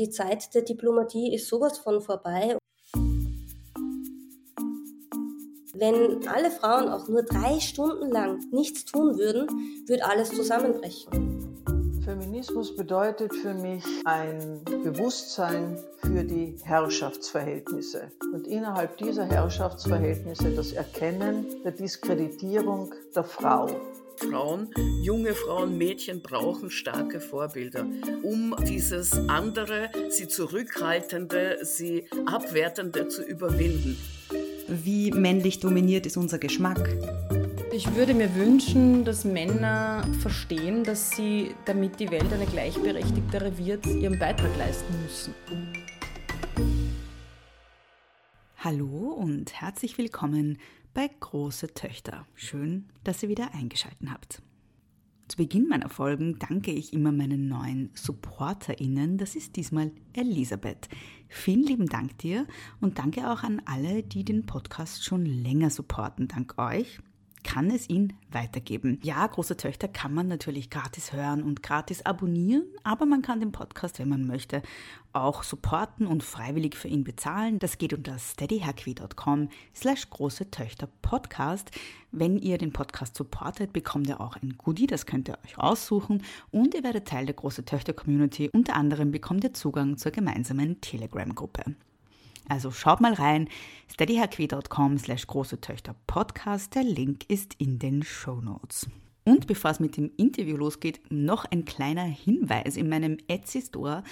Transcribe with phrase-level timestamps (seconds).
[0.00, 2.56] die Zeit der Diplomatie ist sowas von vorbei.
[5.74, 9.46] Wenn alle Frauen auch nur drei Stunden lang nichts tun würden,
[9.86, 12.02] würde alles zusammenbrechen.
[12.02, 21.46] Feminismus bedeutet für mich ein Bewusstsein für die Herrschaftsverhältnisse und innerhalb dieser Herrschaftsverhältnisse das Erkennen
[21.62, 23.68] der Diskreditierung der Frau.
[24.20, 24.68] Frauen,
[25.02, 27.86] junge Frauen, Mädchen brauchen starke Vorbilder,
[28.22, 33.96] um dieses andere, sie zurückhaltende, sie abwertende zu überwinden.
[34.68, 36.96] Wie männlich dominiert ist unser Geschmack?
[37.72, 43.86] Ich würde mir wünschen, dass Männer verstehen, dass sie, damit die Welt eine gleichberechtigtere wird,
[43.86, 45.34] ihren Beitrag leisten müssen.
[48.62, 50.58] Hallo und herzlich willkommen
[50.92, 52.26] bei Große Töchter.
[52.34, 54.42] Schön, dass ihr wieder eingeschaltet habt.
[55.28, 59.16] Zu Beginn meiner Folgen danke ich immer meinen neuen SupporterInnen.
[59.16, 60.90] Das ist diesmal Elisabeth.
[61.30, 62.46] Vielen lieben Dank dir
[62.82, 66.28] und danke auch an alle, die den Podcast schon länger supporten.
[66.28, 67.00] Dank euch
[67.42, 68.98] kann es ihn weitergeben.
[69.02, 73.52] Ja, große Töchter kann man natürlich gratis hören und gratis abonnieren, aber man kann den
[73.52, 74.62] Podcast, wenn man möchte,
[75.12, 77.58] auch supporten und freiwillig für ihn bezahlen.
[77.58, 81.70] Das geht unter steadyhackwi.com slash große Töchter Podcast.
[82.12, 86.22] Wenn ihr den Podcast supportet, bekommt ihr auch ein Goodie, das könnt ihr euch aussuchen
[86.50, 88.50] und ihr werdet Teil der große Töchter Community.
[88.52, 91.76] Unter anderem bekommt ihr Zugang zur gemeinsamen Telegram-Gruppe.
[92.48, 93.48] Also schaut mal rein,
[93.92, 96.74] steadyhq.com slash große Töchter Podcast.
[96.74, 98.88] Der Link ist in den Show Notes.
[99.30, 102.76] Und bevor es mit dem Interview losgeht, noch ein kleiner Hinweis.
[102.76, 104.02] In meinem Etsy Store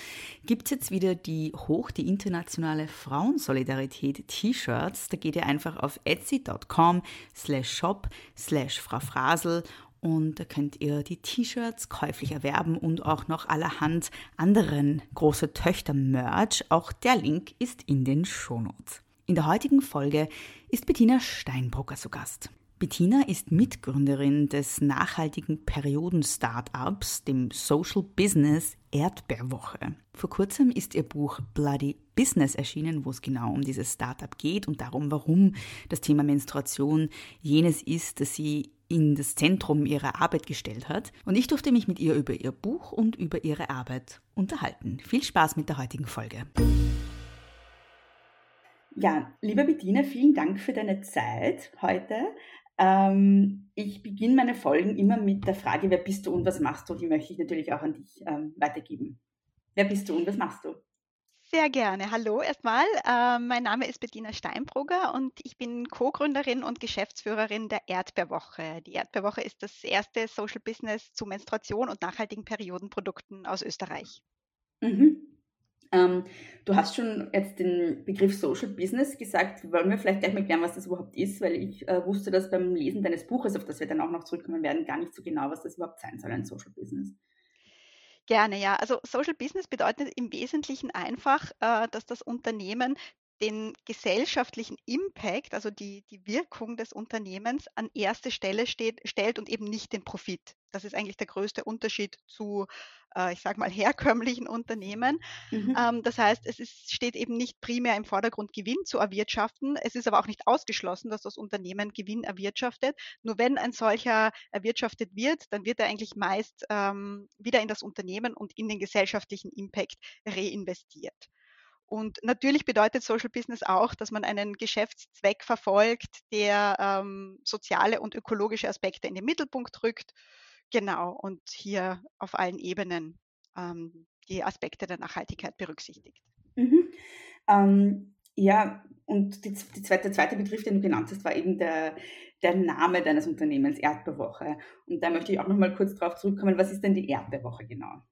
[0.47, 5.09] gibt es jetzt wieder die Hoch, die internationale Frauensolidarität T-Shirts.
[5.09, 7.03] Da geht ihr einfach auf etsy.com
[7.35, 9.65] slash shop slash Frau Frasel
[10.01, 16.67] und da könnt ihr die T-Shirts käuflich erwerben und auch noch allerhand anderen große Töchter-Merch.
[16.69, 19.03] Auch der Link ist in den Shownotes.
[19.27, 20.29] In der heutigen Folge
[20.69, 22.51] ist Bettina Steinbrucker zu Gast.
[22.79, 29.97] Bettina ist Mitgründerin des nachhaltigen Perioden-Startups, dem Social Business Erdbeerwoche.
[30.15, 34.69] Vor kurzem ist ihr Buch Bloody Business erschienen, wo es genau um dieses Startup geht
[34.69, 35.57] und darum, warum
[35.89, 37.09] das Thema Menstruation
[37.41, 41.13] jenes ist, das sie in das Zentrum ihrer Arbeit gestellt hat.
[41.25, 44.99] Und ich durfte mich mit ihr über ihr Buch und über ihre Arbeit unterhalten.
[45.01, 46.47] Viel Spaß mit der heutigen Folge.
[48.95, 52.17] Ja, liebe Bettina, vielen Dank für deine Zeit heute.
[52.79, 56.89] Ähm, ich beginne meine Folgen immer mit der Frage, wer bist du und was machst
[56.89, 56.95] du?
[56.95, 59.19] Die möchte ich natürlich auch an dich ähm, weitergeben.
[59.75, 60.75] Wer bist du und was machst du?
[61.51, 62.11] Sehr gerne.
[62.11, 62.85] Hallo erstmal.
[63.07, 68.83] Äh, mein Name ist Bettina Steinbrugger und ich bin Co-Gründerin und Geschäftsführerin der Erdbeerwoche.
[68.87, 74.21] Die Erdbeerwoche ist das erste Social Business zu Menstruation und nachhaltigen Periodenprodukten aus Österreich.
[74.83, 75.38] Mhm.
[75.93, 76.25] Ähm,
[76.65, 79.71] du hast schon jetzt den Begriff Social Business gesagt.
[79.73, 81.41] Wollen wir vielleicht gleich mal klären, was das überhaupt ist?
[81.41, 84.25] Weil ich äh, wusste das beim Lesen deines Buches, auf das wir dann auch noch
[84.25, 87.15] zurückkommen werden, gar nicht so genau, was das überhaupt sein soll, ein Social Business.
[88.27, 88.77] Gerne, ja.
[88.77, 92.97] Also Social Business bedeutet im Wesentlichen einfach, äh, dass das Unternehmen
[93.41, 99.49] den gesellschaftlichen Impact, also die, die Wirkung des Unternehmens an erste Stelle steht, stellt und
[99.49, 100.57] eben nicht den Profit.
[100.73, 102.67] Das ist eigentlich der größte Unterschied zu,
[103.15, 105.19] äh, ich sage mal, herkömmlichen Unternehmen.
[105.51, 105.77] Mhm.
[105.79, 109.77] Ähm, das heißt, es ist, steht eben nicht primär im Vordergrund, Gewinn zu erwirtschaften.
[109.77, 112.97] Es ist aber auch nicht ausgeschlossen, dass das Unternehmen Gewinn erwirtschaftet.
[113.23, 117.83] Nur wenn ein solcher erwirtschaftet wird, dann wird er eigentlich meist ähm, wieder in das
[117.83, 119.97] Unternehmen und in den gesellschaftlichen Impact
[120.27, 121.29] reinvestiert.
[121.89, 128.15] Und natürlich bedeutet Social Business auch, dass man einen Geschäftszweck verfolgt, der ähm, soziale und
[128.15, 130.13] ökologische Aspekte in den Mittelpunkt rückt.
[130.71, 133.19] Genau, und hier auf allen Ebenen
[133.57, 136.21] ähm, die Aspekte der Nachhaltigkeit berücksichtigt.
[136.57, 136.89] Mhm.
[137.49, 141.57] Ähm, ja, und die, die zweite, der zweite Begriff, den du genannt hast, war eben
[141.57, 141.97] der,
[142.43, 144.59] der Name deines Unternehmens, Erdbeerwoche.
[144.87, 147.67] Und da möchte ich auch noch mal kurz darauf zurückkommen, was ist denn die Erdbeerwoche
[147.67, 148.03] genau?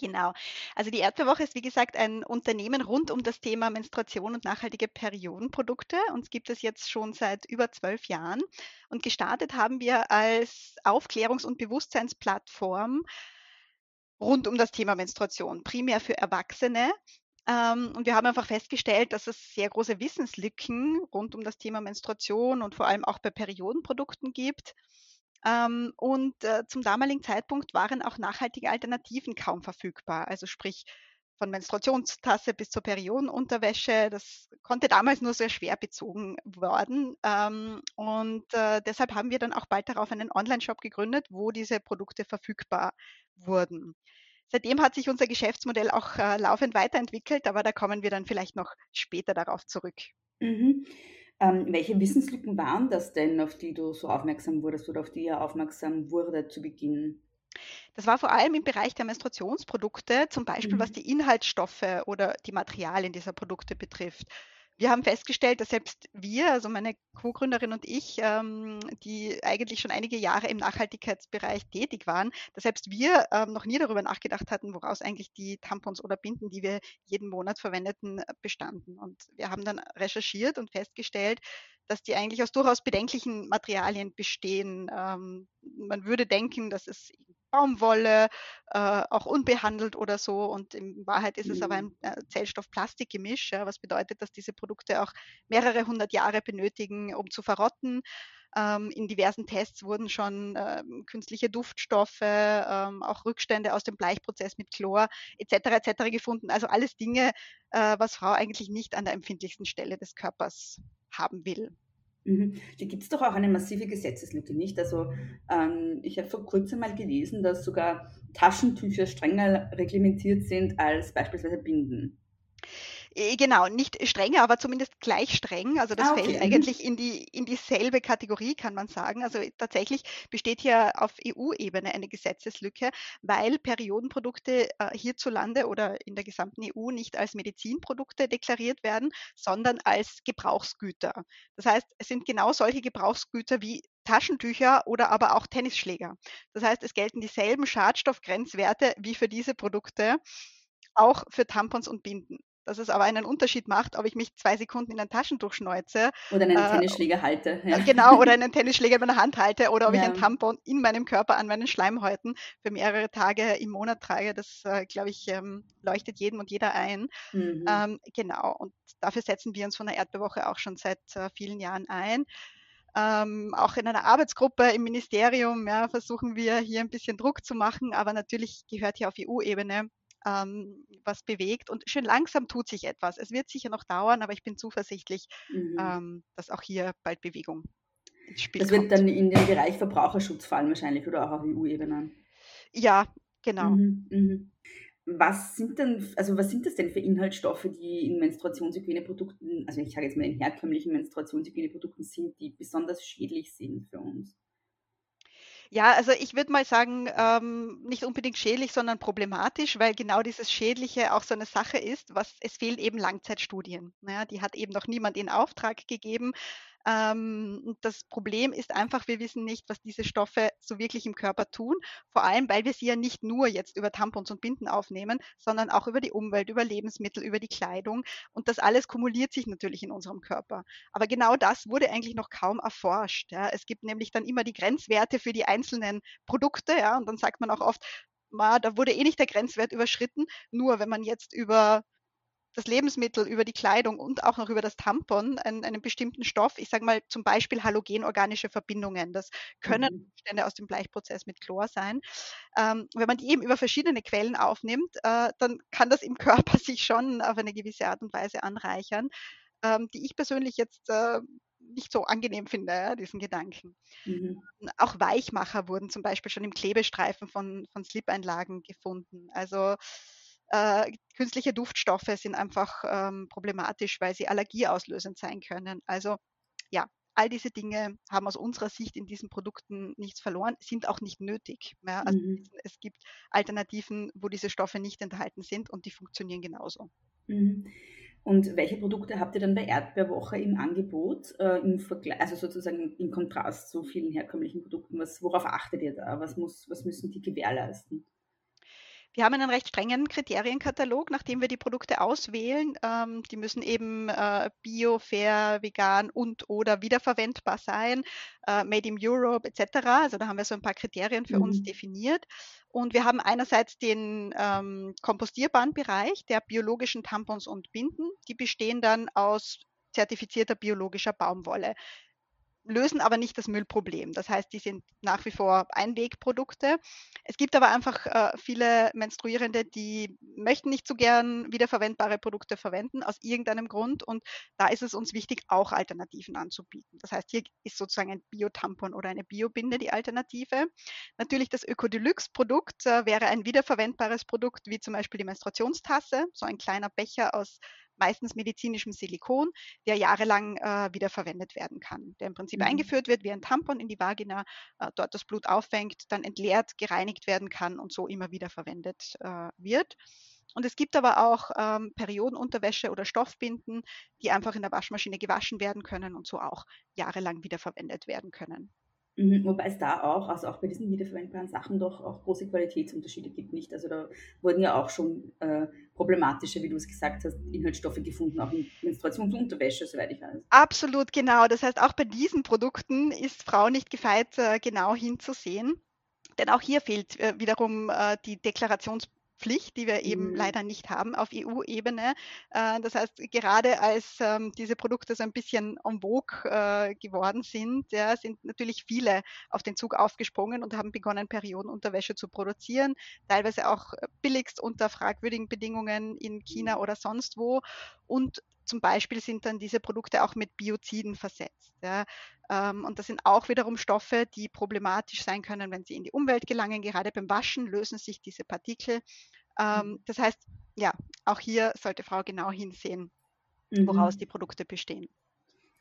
[0.00, 0.32] Genau.
[0.74, 4.88] Also die Erdbeerwoche ist wie gesagt ein Unternehmen rund um das Thema Menstruation und nachhaltige
[4.88, 5.98] Periodenprodukte.
[6.14, 8.40] Uns gibt es jetzt schon seit über zwölf Jahren.
[8.88, 13.02] Und gestartet haben wir als Aufklärungs- und Bewusstseinsplattform
[14.18, 16.90] rund um das Thema Menstruation, primär für Erwachsene.
[17.46, 21.82] Ähm, und wir haben einfach festgestellt, dass es sehr große Wissenslücken rund um das Thema
[21.82, 24.74] Menstruation und vor allem auch bei Periodenprodukten gibt.
[25.44, 30.28] Ähm, und äh, zum damaligen Zeitpunkt waren auch nachhaltige Alternativen kaum verfügbar.
[30.28, 30.84] Also sprich
[31.38, 34.10] von Menstruationstasse bis zur Periodenunterwäsche.
[34.10, 37.16] Das konnte damals nur sehr schwer bezogen werden.
[37.24, 41.80] Ähm, und äh, deshalb haben wir dann auch bald darauf einen Online-Shop gegründet, wo diese
[41.80, 42.92] Produkte verfügbar
[43.36, 43.94] wurden.
[44.48, 48.56] seitdem hat sich unser Geschäftsmodell auch äh, laufend weiterentwickelt, aber da kommen wir dann vielleicht
[48.56, 49.94] noch später darauf zurück.
[50.40, 50.86] Mhm.
[51.40, 55.24] Ähm, welche Wissenslücken waren das denn, auf die du so aufmerksam wurdest oder auf die
[55.24, 57.22] ihr aufmerksam wurde zu Beginn?
[57.94, 60.92] Das war vor allem im Bereich der Menstruationsprodukte, zum Beispiel was Mhm.
[60.92, 64.24] die Inhaltsstoffe oder die Materialien dieser Produkte betrifft.
[64.80, 69.90] Wir haben festgestellt, dass selbst wir, also meine Co-Gründerin und ich, ähm, die eigentlich schon
[69.90, 74.72] einige Jahre im Nachhaltigkeitsbereich tätig waren, dass selbst wir ähm, noch nie darüber nachgedacht hatten,
[74.72, 78.98] woraus eigentlich die Tampons oder Binden, die wir jeden Monat verwendeten, äh, bestanden.
[78.98, 81.40] Und wir haben dann recherchiert und festgestellt,
[81.86, 84.90] dass die eigentlich aus durchaus bedenklichen Materialien bestehen.
[84.96, 87.12] Ähm, man würde denken, dass es
[87.50, 88.28] Baumwolle,
[88.72, 90.44] äh, auch unbehandelt oder so.
[90.46, 91.96] Und in Wahrheit ist es aber ein Mhm.
[92.02, 95.12] äh, Zellstoff-Plastik-Gemisch, ja, was bedeutet, dass diese Produkte auch
[95.48, 98.02] mehrere hundert Jahre benötigen, um zu verrotten.
[98.56, 104.58] Ähm, in diversen Tests wurden schon ähm, künstliche Duftstoffe, ähm, auch Rückstände aus dem Bleichprozess
[104.58, 105.08] mit Chlor
[105.38, 105.70] etc.
[105.76, 106.10] etc.
[106.10, 106.50] gefunden.
[106.50, 107.30] Also alles Dinge,
[107.70, 110.80] äh, was Frau eigentlich nicht an der empfindlichsten Stelle des Körpers
[111.12, 111.76] haben will.
[112.24, 112.54] Mhm.
[112.78, 114.78] Da gibt es doch auch eine massive Gesetzeslücke, nicht?
[114.78, 115.12] Also
[115.50, 121.58] ähm, ich habe vor kurzem mal gelesen, dass sogar Taschentücher strenger reglementiert sind als beispielsweise
[121.58, 122.19] Binden.
[123.14, 125.78] Äh, Genau, nicht strenger, aber zumindest gleich streng.
[125.78, 126.40] Also das Ah, fällt okay.
[126.40, 126.40] Mhm.
[126.40, 129.22] eigentlich in die, in dieselbe Kategorie, kann man sagen.
[129.24, 132.90] Also tatsächlich besteht hier auf EU-Ebene eine Gesetzeslücke,
[133.22, 139.78] weil Periodenprodukte äh, hierzulande oder in der gesamten EU nicht als Medizinprodukte deklariert werden, sondern
[139.84, 141.24] als Gebrauchsgüter.
[141.56, 146.16] Das heißt, es sind genau solche Gebrauchsgüter wie Taschentücher oder aber auch Tennisschläger.
[146.54, 150.16] Das heißt, es gelten dieselben Schadstoffgrenzwerte wie für diese Produkte,
[150.94, 152.38] auch für Tampons und Binden.
[152.70, 156.10] Dass es aber einen Unterschied macht, ob ich mich zwei Sekunden in ein Taschentuch schneuze,
[156.30, 157.60] Oder einen Äh, Tennisschläger halte.
[157.66, 157.78] Ja.
[157.78, 160.06] äh, genau, oder einen Tennisschläger in meiner Hand halte, oder ob ich Ja.
[160.06, 164.34] ein Tampon in meinem Körper an meinen Schleimhäuten für mehrere Tage im Monat trage.
[164.34, 167.08] Das, äh, glaube ich, ähm, leuchtet jedem und jeder ein.
[167.32, 167.66] Mhm.
[167.68, 171.60] Ähm, genau, und dafür setzen wir uns von der Erdbewoche auch schon seit äh, vielen
[171.60, 172.24] Jahren ein.
[172.96, 177.54] Ähm, auch in einer Arbeitsgruppe im Ministerium ja, versuchen wir hier ein bisschen Druck zu
[177.54, 179.88] machen, aber natürlich gehört hier auf EU-Ebene
[180.26, 183.18] ähm, was bewegt und schön langsam tut sich etwas.
[183.18, 185.80] Es wird sicher noch dauern, aber ich bin zuversichtlich, Mhm.
[185.80, 187.64] ähm, dass auch hier bald Bewegung
[188.26, 188.92] ins Spiel Das wird kommt.
[188.92, 192.12] dann in den Bereich Verbraucherschutz fallen wahrscheinlich oder auch auf EU-Ebene.
[192.72, 193.06] Ja,
[193.42, 193.78] genau.
[193.78, 194.52] Mhm, mhm.
[195.06, 199.92] Was sind denn, also was sind das denn für Inhaltsstoffe, die in Menstruationshygieneprodukten, also ich
[199.92, 204.36] sage jetzt mal in herkömmlichen Menstruationshygieneprodukten sind, die besonders schädlich sind für uns?
[205.72, 210.50] Ja, also ich würde mal sagen, ähm, nicht unbedingt schädlich, sondern problematisch, weil genau dieses
[210.50, 213.92] Schädliche auch so eine Sache ist, was es fehlen eben Langzeitstudien.
[214.02, 216.32] Ja, die hat eben noch niemand in Auftrag gegeben.
[216.86, 221.50] Ähm, das Problem ist einfach, wir wissen nicht, was diese Stoffe so wirklich im Körper
[221.50, 221.76] tun,
[222.10, 225.70] vor allem weil wir sie ja nicht nur jetzt über Tampons und Binden aufnehmen, sondern
[225.70, 228.02] auch über die Umwelt, über Lebensmittel, über die Kleidung.
[228.32, 230.64] Und das alles kumuliert sich natürlich in unserem Körper.
[230.92, 233.30] Aber genau das wurde eigentlich noch kaum erforscht.
[233.32, 233.48] Ja.
[233.48, 237.40] Es gibt nämlich dann immer die Grenzwerte für die einzelnen Produkte, ja, und dann sagt
[237.40, 237.84] man auch oft,
[238.32, 240.24] da wurde eh nicht der Grenzwert überschritten.
[240.50, 241.82] Nur wenn man jetzt über
[242.54, 246.58] das Lebensmittel, über die Kleidung und auch noch über das Tampon einen, einen bestimmten Stoff,
[246.58, 249.30] ich sage mal zum Beispiel halogenorganische Verbindungen, das
[249.60, 250.10] können Mhm.
[250.16, 252.00] Stände aus dem Bleichprozess mit Chlor sein.
[252.56, 256.16] Ähm, wenn man die eben über verschiedene Quellen aufnimmt, äh, dann kann das im
[256.54, 259.08] Körper sich schon auf eine gewisse Art und Weise anreichern,
[259.64, 261.20] ähm, die ich persönlich jetzt äh,
[261.60, 263.76] nicht so angenehm finde, ja, diesen Gedanken.
[264.06, 264.40] Mhm.
[264.76, 269.28] Auch Weichmacher wurden zum Beispiel schon im Klebestreifen von, von Slip-Einlagen gefunden.
[269.32, 269.76] Also
[270.50, 275.80] äh, künstliche Duftstoffe sind einfach ähm, problematisch, weil sie allergieauslösend sein können.
[275.86, 276.16] Also
[276.70, 281.00] ja, all diese Dinge haben aus unserer Sicht in diesen Produkten nichts verloren, sind auch
[281.00, 281.74] nicht nötig.
[281.82, 282.50] Ja, also Mhm.
[282.64, 286.90] es gibt Alternativen, wo diese Stoffe nicht enthalten sind und die funktionieren genauso.
[287.26, 287.66] Mhm.
[288.22, 292.96] Und welche Produkte habt ihr dann bei Erdbeerwoche im Angebot, äh, im Vergleich, also sozusagen
[292.98, 294.98] im Kontrast zu vielen herkömmlichen Produkten?
[294.98, 296.20] Was, worauf achtet ihr da?
[296.20, 298.04] Was, muss, was müssen die gewährleisten?
[299.14, 302.74] Wir haben einen recht strengen Kriterienkatalog, nach dem wir die Produkte auswählen.
[302.82, 308.04] Ähm, die müssen eben äh, bio, fair, vegan und oder wiederverwendbar sein,
[308.46, 310.02] äh, made in Europe etc.
[310.02, 311.64] Also da haben wir so ein paar Kriterien für uns Mhm.
[311.64, 312.24] definiert.
[312.68, 318.08] Und wir haben einerseits den ähm, kompostierbaren Bereich der biologischen Tampons und Binden.
[318.28, 319.58] Die bestehen dann aus
[319.92, 321.74] zertifizierter biologischer Baumwolle.
[322.64, 324.12] Lösen aber nicht das Müllproblem.
[324.12, 326.78] Das heißt, die sind nach wie vor Einwegprodukte.
[327.24, 333.02] Es gibt aber einfach äh, viele Menstruierende, die möchten nicht so gern wiederverwendbare Produkte verwenden,
[333.02, 334.02] aus irgendeinem Grund.
[334.02, 334.22] Und
[334.56, 336.98] da ist es uns wichtig, auch Alternativen anzubieten.
[337.00, 340.66] Das heißt, hier ist sozusagen ein Biotampon oder eine Biobinde die Alternative.
[341.18, 346.58] Natürlich das Ökodeluxe-Produkt äh, wäre ein wiederverwendbares Produkt, wie zum Beispiel die Menstruationstasse, so ein
[346.58, 347.58] kleiner Becher aus
[348.00, 349.50] meistens medizinischem Silikon,
[349.86, 352.16] der jahrelang äh, wieder verwendet werden kann.
[352.18, 352.66] Der im Prinzip mhm.
[352.66, 354.44] eingeführt wird wie ein Tampon in die Vagina,
[354.78, 359.14] äh, dort das Blut auffängt, dann entleert, gereinigt werden kann und so immer wieder verwendet
[359.20, 359.96] äh, wird.
[360.54, 363.82] Und es gibt aber auch ähm, Periodenunterwäsche oder Stoffbinden,
[364.22, 366.64] die einfach in der Waschmaschine gewaschen werden können und so auch
[366.96, 368.72] jahrelang wiederverwendet werden können.
[369.20, 373.28] Mhm, wobei es da auch, also auch bei diesen wiederverwendbaren Sachen doch auch große Qualitätsunterschiede
[373.28, 373.70] gibt, nicht?
[373.70, 374.08] Also da
[374.40, 378.66] wurden ja auch schon äh, problematische, wie du es gesagt hast, Inhaltsstoffe gefunden, auch in
[378.80, 380.42] Menstruationsunterwäsche, soweit ich weiß.
[380.48, 381.48] Absolut, genau.
[381.48, 385.74] Das heißt, auch bei diesen Produkten ist Frau nicht gefeit, äh, genau hinzusehen.
[386.38, 389.06] Denn auch hier fehlt äh, wiederum äh, die Deklarations
[389.40, 390.36] Pflicht, die wir eben mhm.
[390.36, 392.14] leider nicht haben auf EU-Ebene.
[392.50, 397.42] Äh, das heißt, gerade als ähm, diese Produkte so ein bisschen en vogue äh, geworden
[397.42, 402.94] sind, ja, sind natürlich viele auf den Zug aufgesprungen und haben begonnen, Periodenunterwäsche zu produzieren,
[403.28, 406.82] teilweise auch billigst unter fragwürdigen Bedingungen in China mhm.
[406.82, 407.60] oder sonst wo.
[408.06, 411.72] Und zum Beispiel sind dann diese Produkte auch mit Bioziden versetzt.
[411.82, 412.04] Ja.
[412.50, 416.12] Ähm, und das sind auch wiederum Stoffe, die problematisch sein können, wenn sie in die
[416.12, 416.82] Umwelt gelangen.
[416.82, 419.00] Gerade beim Waschen lösen sich diese Partikel.
[419.58, 420.02] Ähm, mhm.
[420.06, 420.38] Das heißt,
[420.76, 420.92] ja,
[421.24, 423.10] auch hier sollte Frau genau hinsehen,
[423.70, 424.18] woraus mhm.
[424.18, 425.08] die Produkte bestehen.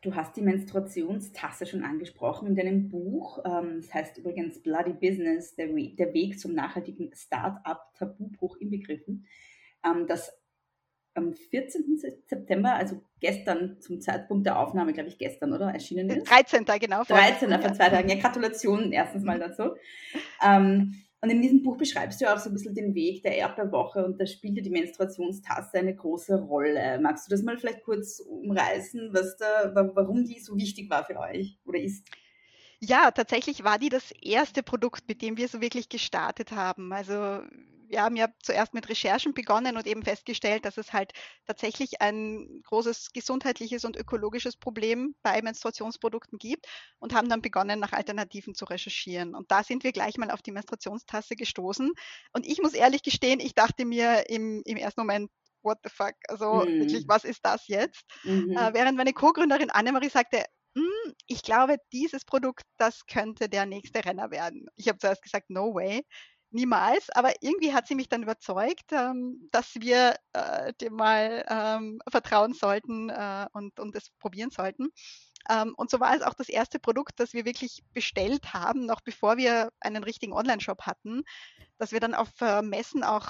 [0.01, 3.39] Du hast die Menstruationstasse schon angesprochen in deinem Buch.
[3.45, 9.25] Ähm, das heißt übrigens Bloody Business, der, Weg zum nachhaltigen Start-up-Tabubruch inbegriffen.
[10.07, 10.38] Das
[11.15, 11.97] am 14.
[12.27, 15.71] September, also gestern zum Zeitpunkt der Aufnahme, glaube ich, gestern, oder?
[15.71, 16.29] Erschienen ist.
[16.29, 16.65] 13.
[16.79, 17.03] genau.
[17.03, 17.49] 13.
[17.61, 18.09] vor zwei Tagen.
[18.09, 19.75] Ja, Gratulation erstens mal dazu.
[20.45, 24.05] Ähm, und in diesem Buch beschreibst du auch so ein bisschen den Weg der Erdbeerwoche
[24.05, 26.97] und da spielte die Menstruationstasse eine große Rolle.
[27.01, 31.19] Magst du das mal vielleicht kurz umreißen, was da, warum die so wichtig war für
[31.19, 32.07] euch oder ist?
[32.79, 36.93] Ja, tatsächlich war die das erste Produkt, mit dem wir so wirklich gestartet haben.
[36.93, 37.41] Also
[37.89, 41.11] wir haben ja zuerst mit Recherchen begonnen und eben festgestellt, dass es halt
[41.45, 46.67] tatsächlich ein großes gesundheitliches und ökologisches Problem bei Menstruationsprodukten gibt
[46.99, 49.35] und haben dann begonnen, nach Alternativen zu recherchieren.
[49.35, 51.91] Und da sind wir gleich mal auf die Menstruationstasse gestoßen.
[52.33, 55.31] Und ich muss ehrlich gestehen, ich dachte mir im, im ersten Moment,
[55.63, 56.15] what the fuck?
[56.27, 56.81] Also mhm.
[56.81, 58.03] wirklich, was ist das jetzt?
[58.23, 58.51] Mhm.
[58.51, 64.05] Äh, während meine Co-Gründerin Annemarie sagte, hm, ich glaube, dieses Produkt, das könnte der nächste
[64.05, 64.67] Renner werden.
[64.75, 66.05] Ich habe zuerst gesagt, no way
[66.51, 72.01] niemals, aber irgendwie hat sie mich dann überzeugt, ähm, dass wir äh, dem mal ähm,
[72.09, 74.89] vertrauen sollten äh, und, und es probieren sollten.
[75.49, 79.01] Ähm, und so war es auch das erste Produkt, das wir wirklich bestellt haben, noch
[79.01, 81.23] bevor wir einen richtigen Online-Shop hatten,
[81.77, 83.29] das wir dann auf äh, Messen auch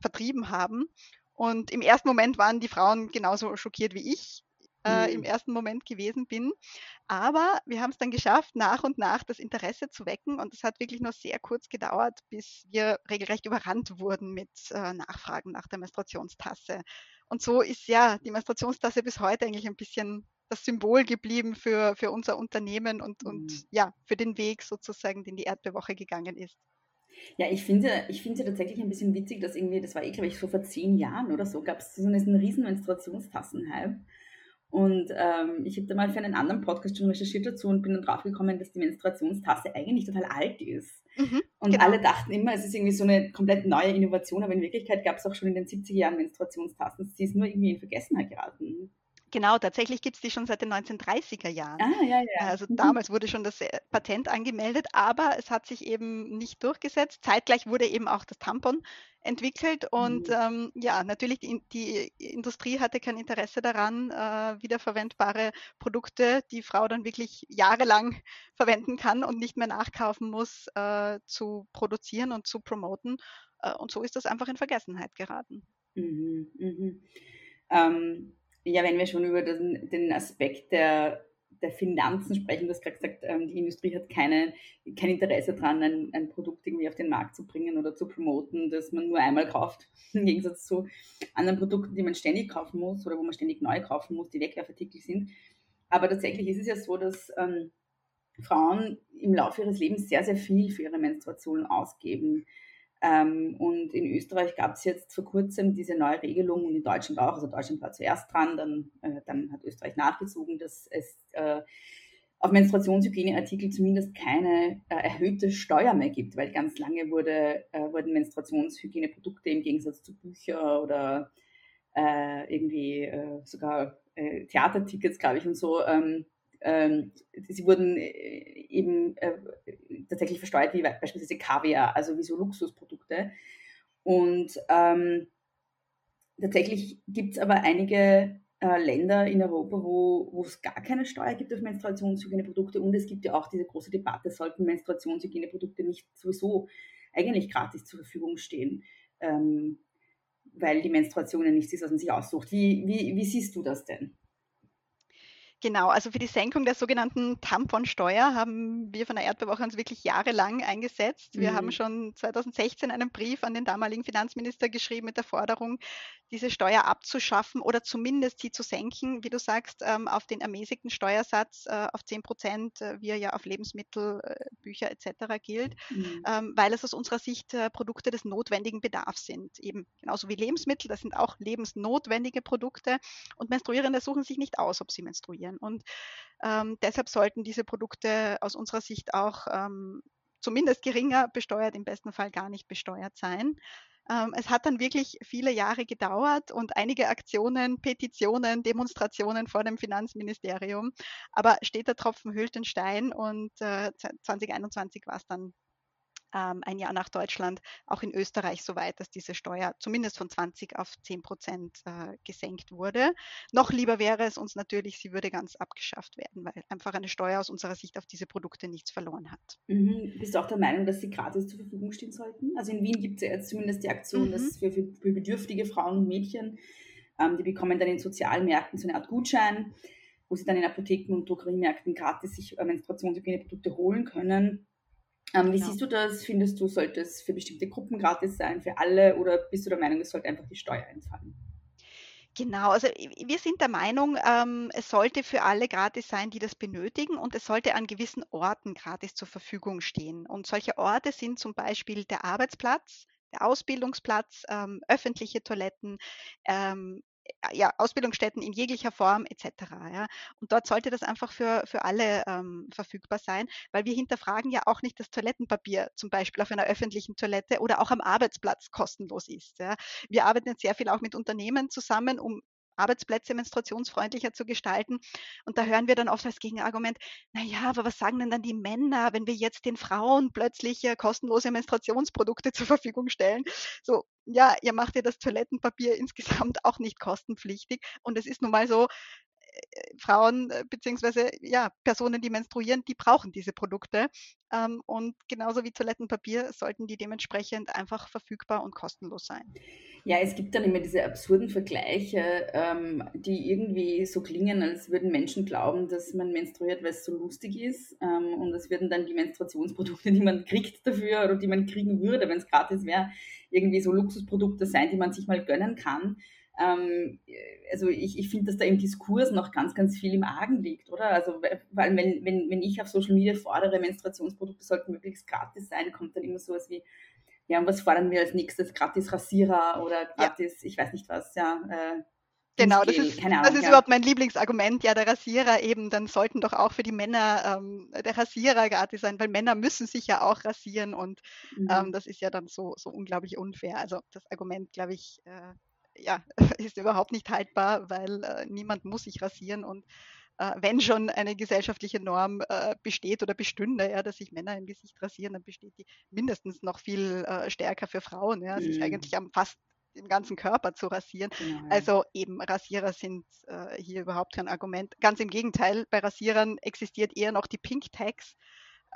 [0.00, 0.86] vertrieben haben.
[1.34, 4.44] Und im ersten Moment waren die Frauen genauso schockiert wie ich
[4.84, 5.14] äh, mhm.
[5.14, 6.52] im ersten Moment gewesen bin.
[7.08, 10.40] Aber wir haben es dann geschafft, nach und nach das Interesse zu wecken.
[10.40, 14.92] Und es hat wirklich nur sehr kurz gedauert, bis wir regelrecht überrannt wurden mit äh,
[14.94, 16.82] Nachfragen nach der Menstruationstasse.
[17.28, 21.96] Und so ist ja die Menstruationstasse bis heute eigentlich ein bisschen das Symbol geblieben für,
[21.96, 23.28] für unser Unternehmen und, mhm.
[23.28, 26.58] und ja, für den Weg sozusagen, den die Erdbeerwoche gegangen ist.
[27.38, 30.26] Ja, ich finde, ich finde tatsächlich ein bisschen witzig, dass irgendwie, das war eh, glaube
[30.26, 33.96] ich, so vor zehn Jahren oder so, gab es so einen riesen Menstruationstassen-Hype.
[34.72, 37.92] Und ähm, ich habe da mal für einen anderen Podcast schon recherchiert dazu und bin
[37.92, 41.04] dann draufgekommen, dass die Menstruationstasse eigentlich total alt ist.
[41.18, 41.84] Mhm, und genau.
[41.84, 45.18] alle dachten immer, es ist irgendwie so eine komplett neue Innovation, aber in Wirklichkeit gab
[45.18, 47.04] es auch schon in den 70er Jahren Menstruationstassen.
[47.14, 48.90] Sie ist nur irgendwie in Vergessenheit geraten.
[49.32, 51.80] Genau, tatsächlich gibt es die schon seit den 1930er Jahren.
[51.80, 52.46] Ah, ja, ja.
[52.48, 52.76] Also mhm.
[52.76, 57.24] damals wurde schon das äh, Patent angemeldet, aber es hat sich eben nicht durchgesetzt.
[57.24, 58.82] Zeitgleich wurde eben auch das Tampon
[59.22, 60.34] entwickelt und mhm.
[60.38, 66.86] ähm, ja, natürlich die, die, Industrie hatte kein Interesse daran, äh, wiederverwendbare Produkte, die Frau
[66.86, 68.20] dann wirklich jahrelang
[68.54, 73.16] verwenden kann und nicht mehr nachkaufen muss, äh, zu produzieren und zu promoten.
[73.62, 75.66] Äh, und so ist das einfach in Vergessenheit geraten.
[75.94, 77.02] Mhm, mhm.
[77.70, 81.24] Ähm ja, wenn wir schon über den, den Aspekt der,
[81.62, 84.52] der Finanzen sprechen, du hast gerade gesagt, ähm, die Industrie hat keine,
[84.98, 88.70] kein Interesse daran, ein, ein Produkt irgendwie auf den Markt zu bringen oder zu promoten,
[88.70, 90.86] das man nur einmal kauft, im Gegensatz zu
[91.34, 94.40] anderen Produkten, die man ständig kaufen muss oder wo man ständig neu kaufen muss, die
[94.40, 95.30] Wegwerfartikel sind.
[95.88, 97.70] Aber tatsächlich ist es ja so, dass ähm,
[98.40, 102.46] Frauen im Laufe ihres Lebens sehr, sehr viel für ihre Menstruation ausgeben.
[103.02, 107.18] Ähm, und in Österreich gab es jetzt vor kurzem diese neue Regelung und in Deutschland
[107.18, 107.34] auch.
[107.34, 111.62] Also Deutschland war zuerst dran, dann, äh, dann hat Österreich nachgezogen, dass es äh,
[112.38, 118.12] auf Menstruationshygieneartikel zumindest keine äh, erhöhte Steuer mehr gibt, weil ganz lange wurde, äh, wurden
[118.12, 121.30] Menstruationshygieneprodukte im Gegensatz zu Büchern oder
[121.96, 126.24] äh, irgendwie äh, sogar äh, Theatertickets, glaube ich, und so, ähm,
[126.64, 127.12] ähm,
[127.48, 129.16] sie wurden äh, eben
[130.08, 133.32] tatsächlich versteuert wie beispielsweise Kaviar, also wie so Luxusprodukte.
[134.02, 135.28] Und ähm,
[136.40, 141.34] tatsächlich gibt es aber einige äh, Länder in Europa, wo, wo es gar keine Steuer
[141.34, 146.68] gibt auf Menstruationshygieneprodukte und es gibt ja auch diese große Debatte, sollten Menstruationshygieneprodukte nicht sowieso
[147.12, 148.84] eigentlich gratis zur Verfügung stehen,
[149.20, 149.78] ähm,
[150.54, 152.52] weil die Menstruation ja nichts ist, was man sich aussucht.
[152.52, 154.16] Wie, wie, wie siehst du das denn?
[155.62, 160.02] Genau, also für die Senkung der sogenannten Tamponsteuer haben wir von der Erdbeerwoche uns wirklich
[160.02, 161.38] jahrelang eingesetzt.
[161.38, 161.56] Wir mhm.
[161.56, 165.78] haben schon 2016 einen Brief an den damaligen Finanzminister geschrieben mit der Forderung,
[166.32, 170.90] diese Steuer abzuschaffen oder zumindest sie zu senken, wie du sagst, ähm, auf den ermäßigten
[170.90, 175.40] Steuersatz äh, auf 10 Prozent, äh, wie er ja auf Lebensmittel, äh, Bücher etc.
[175.42, 176.24] gilt, mhm.
[176.26, 179.58] Ähm, weil es aus unserer Sicht Produkte des notwendigen Bedarfs sind.
[179.58, 182.98] Eben genauso wie Lebensmittel, das sind auch lebensnotwendige Produkte
[183.36, 185.58] und Menstruierende suchen sich nicht aus, ob sie menstruieren können.
[185.58, 185.82] Und
[186.42, 190.02] ähm, deshalb sollten diese Produkte aus unserer Sicht auch ähm,
[190.40, 193.54] zumindest geringer besteuert, im besten Fall gar nicht besteuert sein.
[194.10, 199.78] Ähm, es hat dann wirklich viele Jahre gedauert und einige Aktionen, Petitionen, Demonstrationen vor dem
[199.78, 200.92] Finanzministerium.
[201.30, 203.92] Aber steht der Tropfen hüllt den Stein und äh,
[204.24, 205.54] 2021 war es dann
[206.34, 210.28] ähm, ein Jahr nach Deutschland auch in Österreich so weit, dass diese Steuer zumindest von
[210.28, 213.12] 20 auf 10 Prozent äh, gesenkt wurde.
[213.52, 217.40] Noch lieber wäre es uns natürlich, sie würde ganz abgeschafft werden, weil einfach eine Steuer
[217.40, 219.58] aus unserer Sicht auf diese Produkte nichts verloren hat.
[219.68, 220.14] Mhm.
[220.18, 222.56] Bist du auch der Meinung, dass sie gratis zur Verfügung stehen sollten?
[222.56, 224.32] Also in Wien gibt es ja jetzt zumindest die Aktion, mhm.
[224.32, 226.58] dass für, für, bedürftige Frauen und Mädchen,
[227.18, 229.74] ähm, die bekommen dann in Sozialmärkten so eine Art Gutschein,
[230.28, 234.66] wo sie dann in Apotheken und Drogeriemärkten gratis sich äh, Menstruationshygieneprodukte holen können.
[235.34, 235.66] Ähm, wie genau.
[235.66, 236.24] siehst du das?
[236.24, 239.78] Findest du, sollte es für bestimmte Gruppen gratis sein, für alle, oder bist du der
[239.78, 241.34] Meinung, es sollte einfach die Steuer entfallen?
[242.34, 246.54] Genau, also wir sind der Meinung, ähm, es sollte für alle gratis sein, die das
[246.54, 250.26] benötigen und es sollte an gewissen Orten gratis zur Verfügung stehen.
[250.26, 255.98] Und solche Orte sind zum Beispiel der Arbeitsplatz, der Ausbildungsplatz, ähm, öffentliche Toiletten,
[256.46, 257.02] ähm,
[257.52, 259.64] ja, Ausbildungsstätten in jeglicher Form etc.
[259.92, 260.06] Ja.
[260.40, 264.62] Und dort sollte das einfach für, für alle ähm, verfügbar sein, weil wir hinterfragen ja
[264.66, 269.28] auch nicht, dass Toilettenpapier zum Beispiel auf einer öffentlichen Toilette oder auch am Arbeitsplatz kostenlos
[269.28, 269.58] ist.
[269.58, 269.74] Ja.
[270.08, 272.42] Wir arbeiten sehr viel auch mit Unternehmen zusammen, um
[272.76, 274.98] Arbeitsplätze menstruationsfreundlicher zu gestalten.
[275.44, 276.98] Und da hören wir dann oft als Gegenargument,
[277.32, 280.96] naja, aber was sagen denn dann die Männer, wenn wir jetzt den Frauen plötzlich äh,
[280.96, 283.44] kostenlose Menstruationsprodukte zur Verfügung stellen?
[283.82, 285.96] So, ja, ihr macht ja das Toilettenpapier
[286.46, 287.82] insgesamt auch nicht kostenpflichtig.
[288.02, 288.88] Und es ist nun mal so,
[289.98, 294.08] Frauen äh, beziehungsweise ja, Personen, die menstruieren, die brauchen diese Produkte.
[294.52, 299.54] Ähm, und genauso wie Toilettenpapier sollten die dementsprechend einfach verfügbar und kostenlos sein.
[300.04, 305.12] Ja, es gibt dann immer diese absurden Vergleiche, ähm, die irgendwie so klingen, als würden
[305.12, 307.96] Menschen glauben, dass man menstruiert, weil es so lustig ist.
[308.00, 312.00] Ähm, und es würden dann die Menstruationsprodukte, die man kriegt dafür oder die man kriegen
[312.00, 313.10] würde, wenn es gratis wäre,
[313.50, 316.16] irgendwie so Luxusprodukte sein, die man sich mal gönnen kann.
[316.58, 317.20] Ähm,
[317.72, 320.90] also ich, ich finde, dass da im Diskurs noch ganz, ganz viel im Argen liegt,
[320.90, 321.06] oder?
[321.06, 325.92] Also weil wenn, wenn, wenn ich auf Social Media fordere, Menstruationsprodukte sollten möglichst gratis sein,
[325.92, 326.82] kommt dann immer sowas wie,
[327.48, 328.74] ja, und was fordern wir als nächstes?
[328.74, 330.68] Gratis Rasierer oder gratis, ja.
[330.68, 331.60] ich weiß nicht was, ja.
[331.70, 332.02] Äh,
[332.56, 333.68] Genau, das ist, Ahnung, das ist ja.
[333.68, 334.84] überhaupt mein Lieblingsargument.
[334.84, 339.00] Ja, der Rasierer eben, dann sollten doch auch für die Männer ähm, der Rasierer gratis
[339.00, 341.20] sein, weil Männer müssen sich ja auch rasieren und
[341.56, 341.68] mhm.
[341.70, 343.78] ähm, das ist ja dann so, so unglaublich unfair.
[343.78, 345.54] Also das Argument, glaube ich, äh,
[345.96, 346.24] ja,
[346.58, 349.84] ist überhaupt nicht haltbar, weil äh, niemand muss sich rasieren und
[350.38, 354.66] äh, wenn schon eine gesellschaftliche Norm äh, besteht oder bestünde, ja, dass sich Männer im
[354.66, 358.62] Gesicht rasieren, dann besteht die mindestens noch viel äh, stärker für Frauen, ja, mhm.
[358.62, 359.58] sich eigentlich am fast
[359.94, 361.30] im ganzen Körper zu rasieren.
[361.38, 361.68] Genau.
[361.68, 364.94] Also eben Rasierer sind äh, hier überhaupt kein Argument.
[365.00, 368.34] Ganz im Gegenteil, bei Rasierern existiert eher noch die Pink Tax,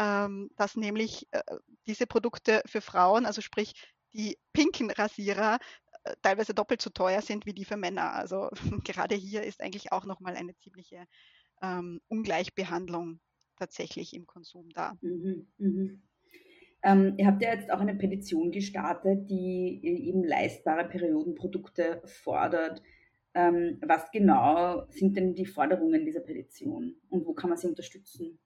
[0.00, 1.42] ähm, dass nämlich äh,
[1.86, 3.74] diese Produkte für Frauen, also sprich
[4.14, 5.58] die pinken Rasierer,
[6.22, 8.12] teilweise doppelt so teuer sind wie die für Männer.
[8.12, 8.50] Also
[8.84, 11.06] gerade hier ist eigentlich auch nochmal eine ziemliche
[11.62, 13.20] ähm, Ungleichbehandlung
[13.56, 14.96] tatsächlich im Konsum da.
[15.00, 16.02] Mhm, mhm.
[16.82, 22.82] Ähm, ihr habt ja jetzt auch eine Petition gestartet, die eben leistbare Periodenprodukte fordert.
[23.34, 28.38] Ähm, was genau sind denn die Forderungen dieser Petition und wo kann man sie unterstützen?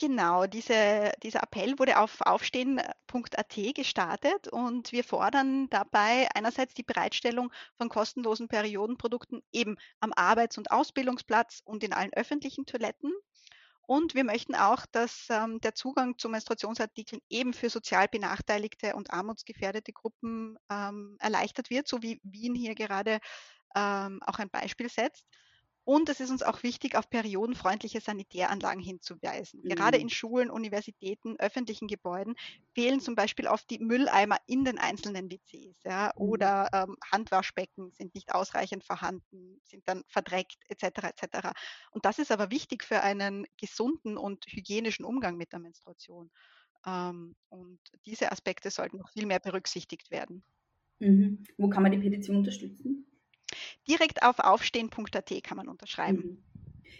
[0.00, 7.52] Genau, diese, dieser Appell wurde auf aufstehen.at gestartet und wir fordern dabei einerseits die Bereitstellung
[7.78, 13.12] von kostenlosen Periodenprodukten eben am Arbeits- und Ausbildungsplatz und in allen öffentlichen Toiletten
[13.86, 19.12] Und wir möchten auch, dass ähm, der Zugang zu Menstruationsartikeln eben für sozial benachteiligte und
[19.12, 23.20] armutsgefährdete Gruppen ähm, erleichtert wird, so wie Wien hier gerade
[23.76, 25.26] ähm, auch ein Beispiel setzt.
[25.84, 29.60] Und es ist uns auch wichtig, auf periodenfreundliche Sanitäranlagen hinzuweisen.
[29.62, 29.68] Mhm.
[29.68, 32.34] Gerade in Schulen, Universitäten, öffentlichen Gebäuden
[32.72, 35.82] fehlen zum Beispiel oft die Mülleimer in den einzelnen WCs.
[35.84, 36.22] Ja, mhm.
[36.22, 41.10] Oder ähm, Handwaschbecken sind nicht ausreichend vorhanden, sind dann verdreckt etc.
[41.16, 41.48] etc.
[41.90, 46.30] Und das ist aber wichtig für einen gesunden und hygienischen Umgang mit der Menstruation.
[46.86, 50.44] Ähm, und diese Aspekte sollten noch viel mehr berücksichtigt werden.
[51.00, 51.44] Mhm.
[51.58, 53.06] Wo kann man die Petition unterstützen?
[53.88, 56.18] Direkt auf aufstehen.at kann man unterschreiben.
[56.18, 56.44] Mhm.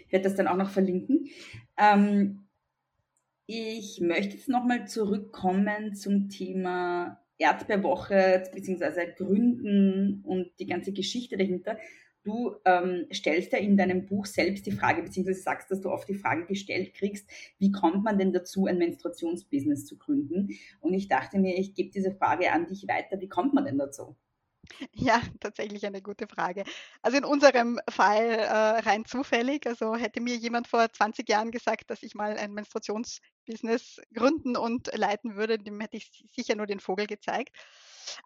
[0.05, 1.29] Ich werde das dann auch noch verlinken.
[1.77, 2.47] Ähm,
[3.47, 9.13] ich möchte jetzt nochmal zurückkommen zum Thema Erdbeerwoche bzw.
[9.15, 11.77] Gründen und die ganze Geschichte dahinter.
[12.23, 16.09] Du ähm, stellst ja in deinem Buch selbst die Frage, beziehungsweise sagst, dass du oft
[16.09, 17.29] die Frage gestellt kriegst,
[17.59, 20.49] wie kommt man denn dazu, ein Menstruationsbusiness zu gründen?
[20.79, 23.21] Und ich dachte mir, ich gebe diese Frage an dich weiter.
[23.21, 24.15] Wie kommt man denn dazu?
[24.93, 26.63] Ja, tatsächlich eine gute Frage.
[27.01, 29.67] Also in unserem Fall äh, rein zufällig.
[29.67, 34.89] Also hätte mir jemand vor 20 Jahren gesagt, dass ich mal ein Menstruationsbusiness gründen und
[34.95, 37.55] leiten würde, dem hätte ich sicher nur den Vogel gezeigt.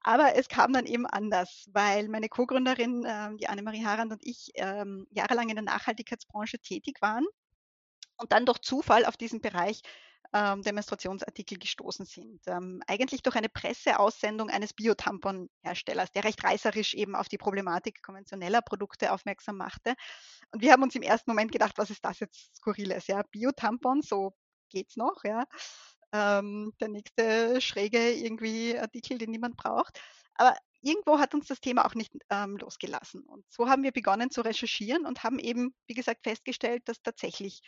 [0.04, 4.52] Aber es kam dann eben anders, weil meine Co-Gründerin, äh, die Annemarie Harand und ich,
[4.56, 7.26] ähm, jahrelang in der Nachhaltigkeitsbranche tätig waren
[8.18, 9.82] und dann durch Zufall auf diesen Bereich
[10.34, 12.42] ähm, der Menstruationsartikel gestoßen sind.
[12.48, 18.62] Ähm, eigentlich durch eine Presseaussendung eines Biotampon-Herstellers, der recht reißerisch eben auf die Problematik konventioneller
[18.62, 19.96] Produkte aufmerksam machte.
[20.52, 23.08] Und wir haben uns im ersten Moment gedacht, was ist das jetzt Skurriles?
[23.08, 24.34] Ja, Biotampon, so
[24.70, 25.46] geht's noch, ja.
[26.12, 30.00] Ähm, der nächste schräge irgendwie Artikel, den niemand braucht.
[30.36, 33.24] Aber irgendwo hat uns das Thema auch nicht ähm, losgelassen.
[33.24, 37.62] Und so haben wir begonnen zu recherchieren und haben eben, wie gesagt, festgestellt, dass tatsächlich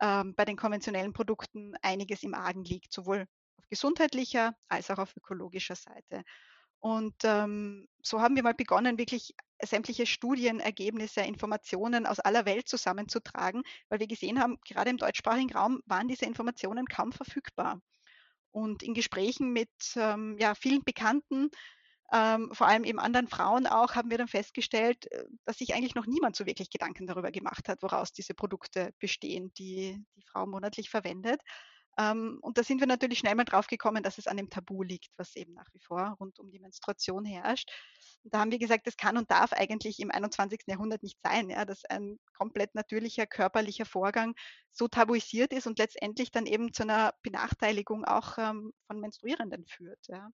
[0.00, 5.16] ähm, bei den konventionellen Produkten einiges im Argen liegt, sowohl auf gesundheitlicher als auch auf
[5.16, 6.22] ökologischer Seite.
[6.80, 13.62] Und ähm, so haben wir mal begonnen, wirklich sämtliche Studienergebnisse, Informationen aus aller Welt zusammenzutragen,
[13.88, 17.80] weil wir gesehen haben, gerade im deutschsprachigen Raum waren diese Informationen kaum verfügbar.
[18.52, 21.50] Und in Gesprächen mit ähm, ja, vielen Bekannten
[22.12, 25.94] ähm, vor allem eben anderen Frauen auch, haben wir dann festgestellt, äh, dass sich eigentlich
[25.94, 30.46] noch niemand so wirklich Gedanken darüber gemacht hat, woraus diese Produkte bestehen, die die Frau
[30.46, 31.40] monatlich verwendet.
[31.98, 34.82] Ähm, und da sind wir natürlich schnell mal drauf gekommen, dass es an dem Tabu
[34.82, 37.70] liegt, was eben nach wie vor rund um die Menstruation herrscht.
[38.22, 40.60] Und da haben wir gesagt, das kann und darf eigentlich im 21.
[40.66, 44.34] Jahrhundert nicht sein, ja, dass ein komplett natürlicher körperlicher Vorgang
[44.70, 49.98] so tabuisiert ist und letztendlich dann eben zu einer Benachteiligung auch ähm, von Menstruierenden führt.
[50.06, 50.30] Ja.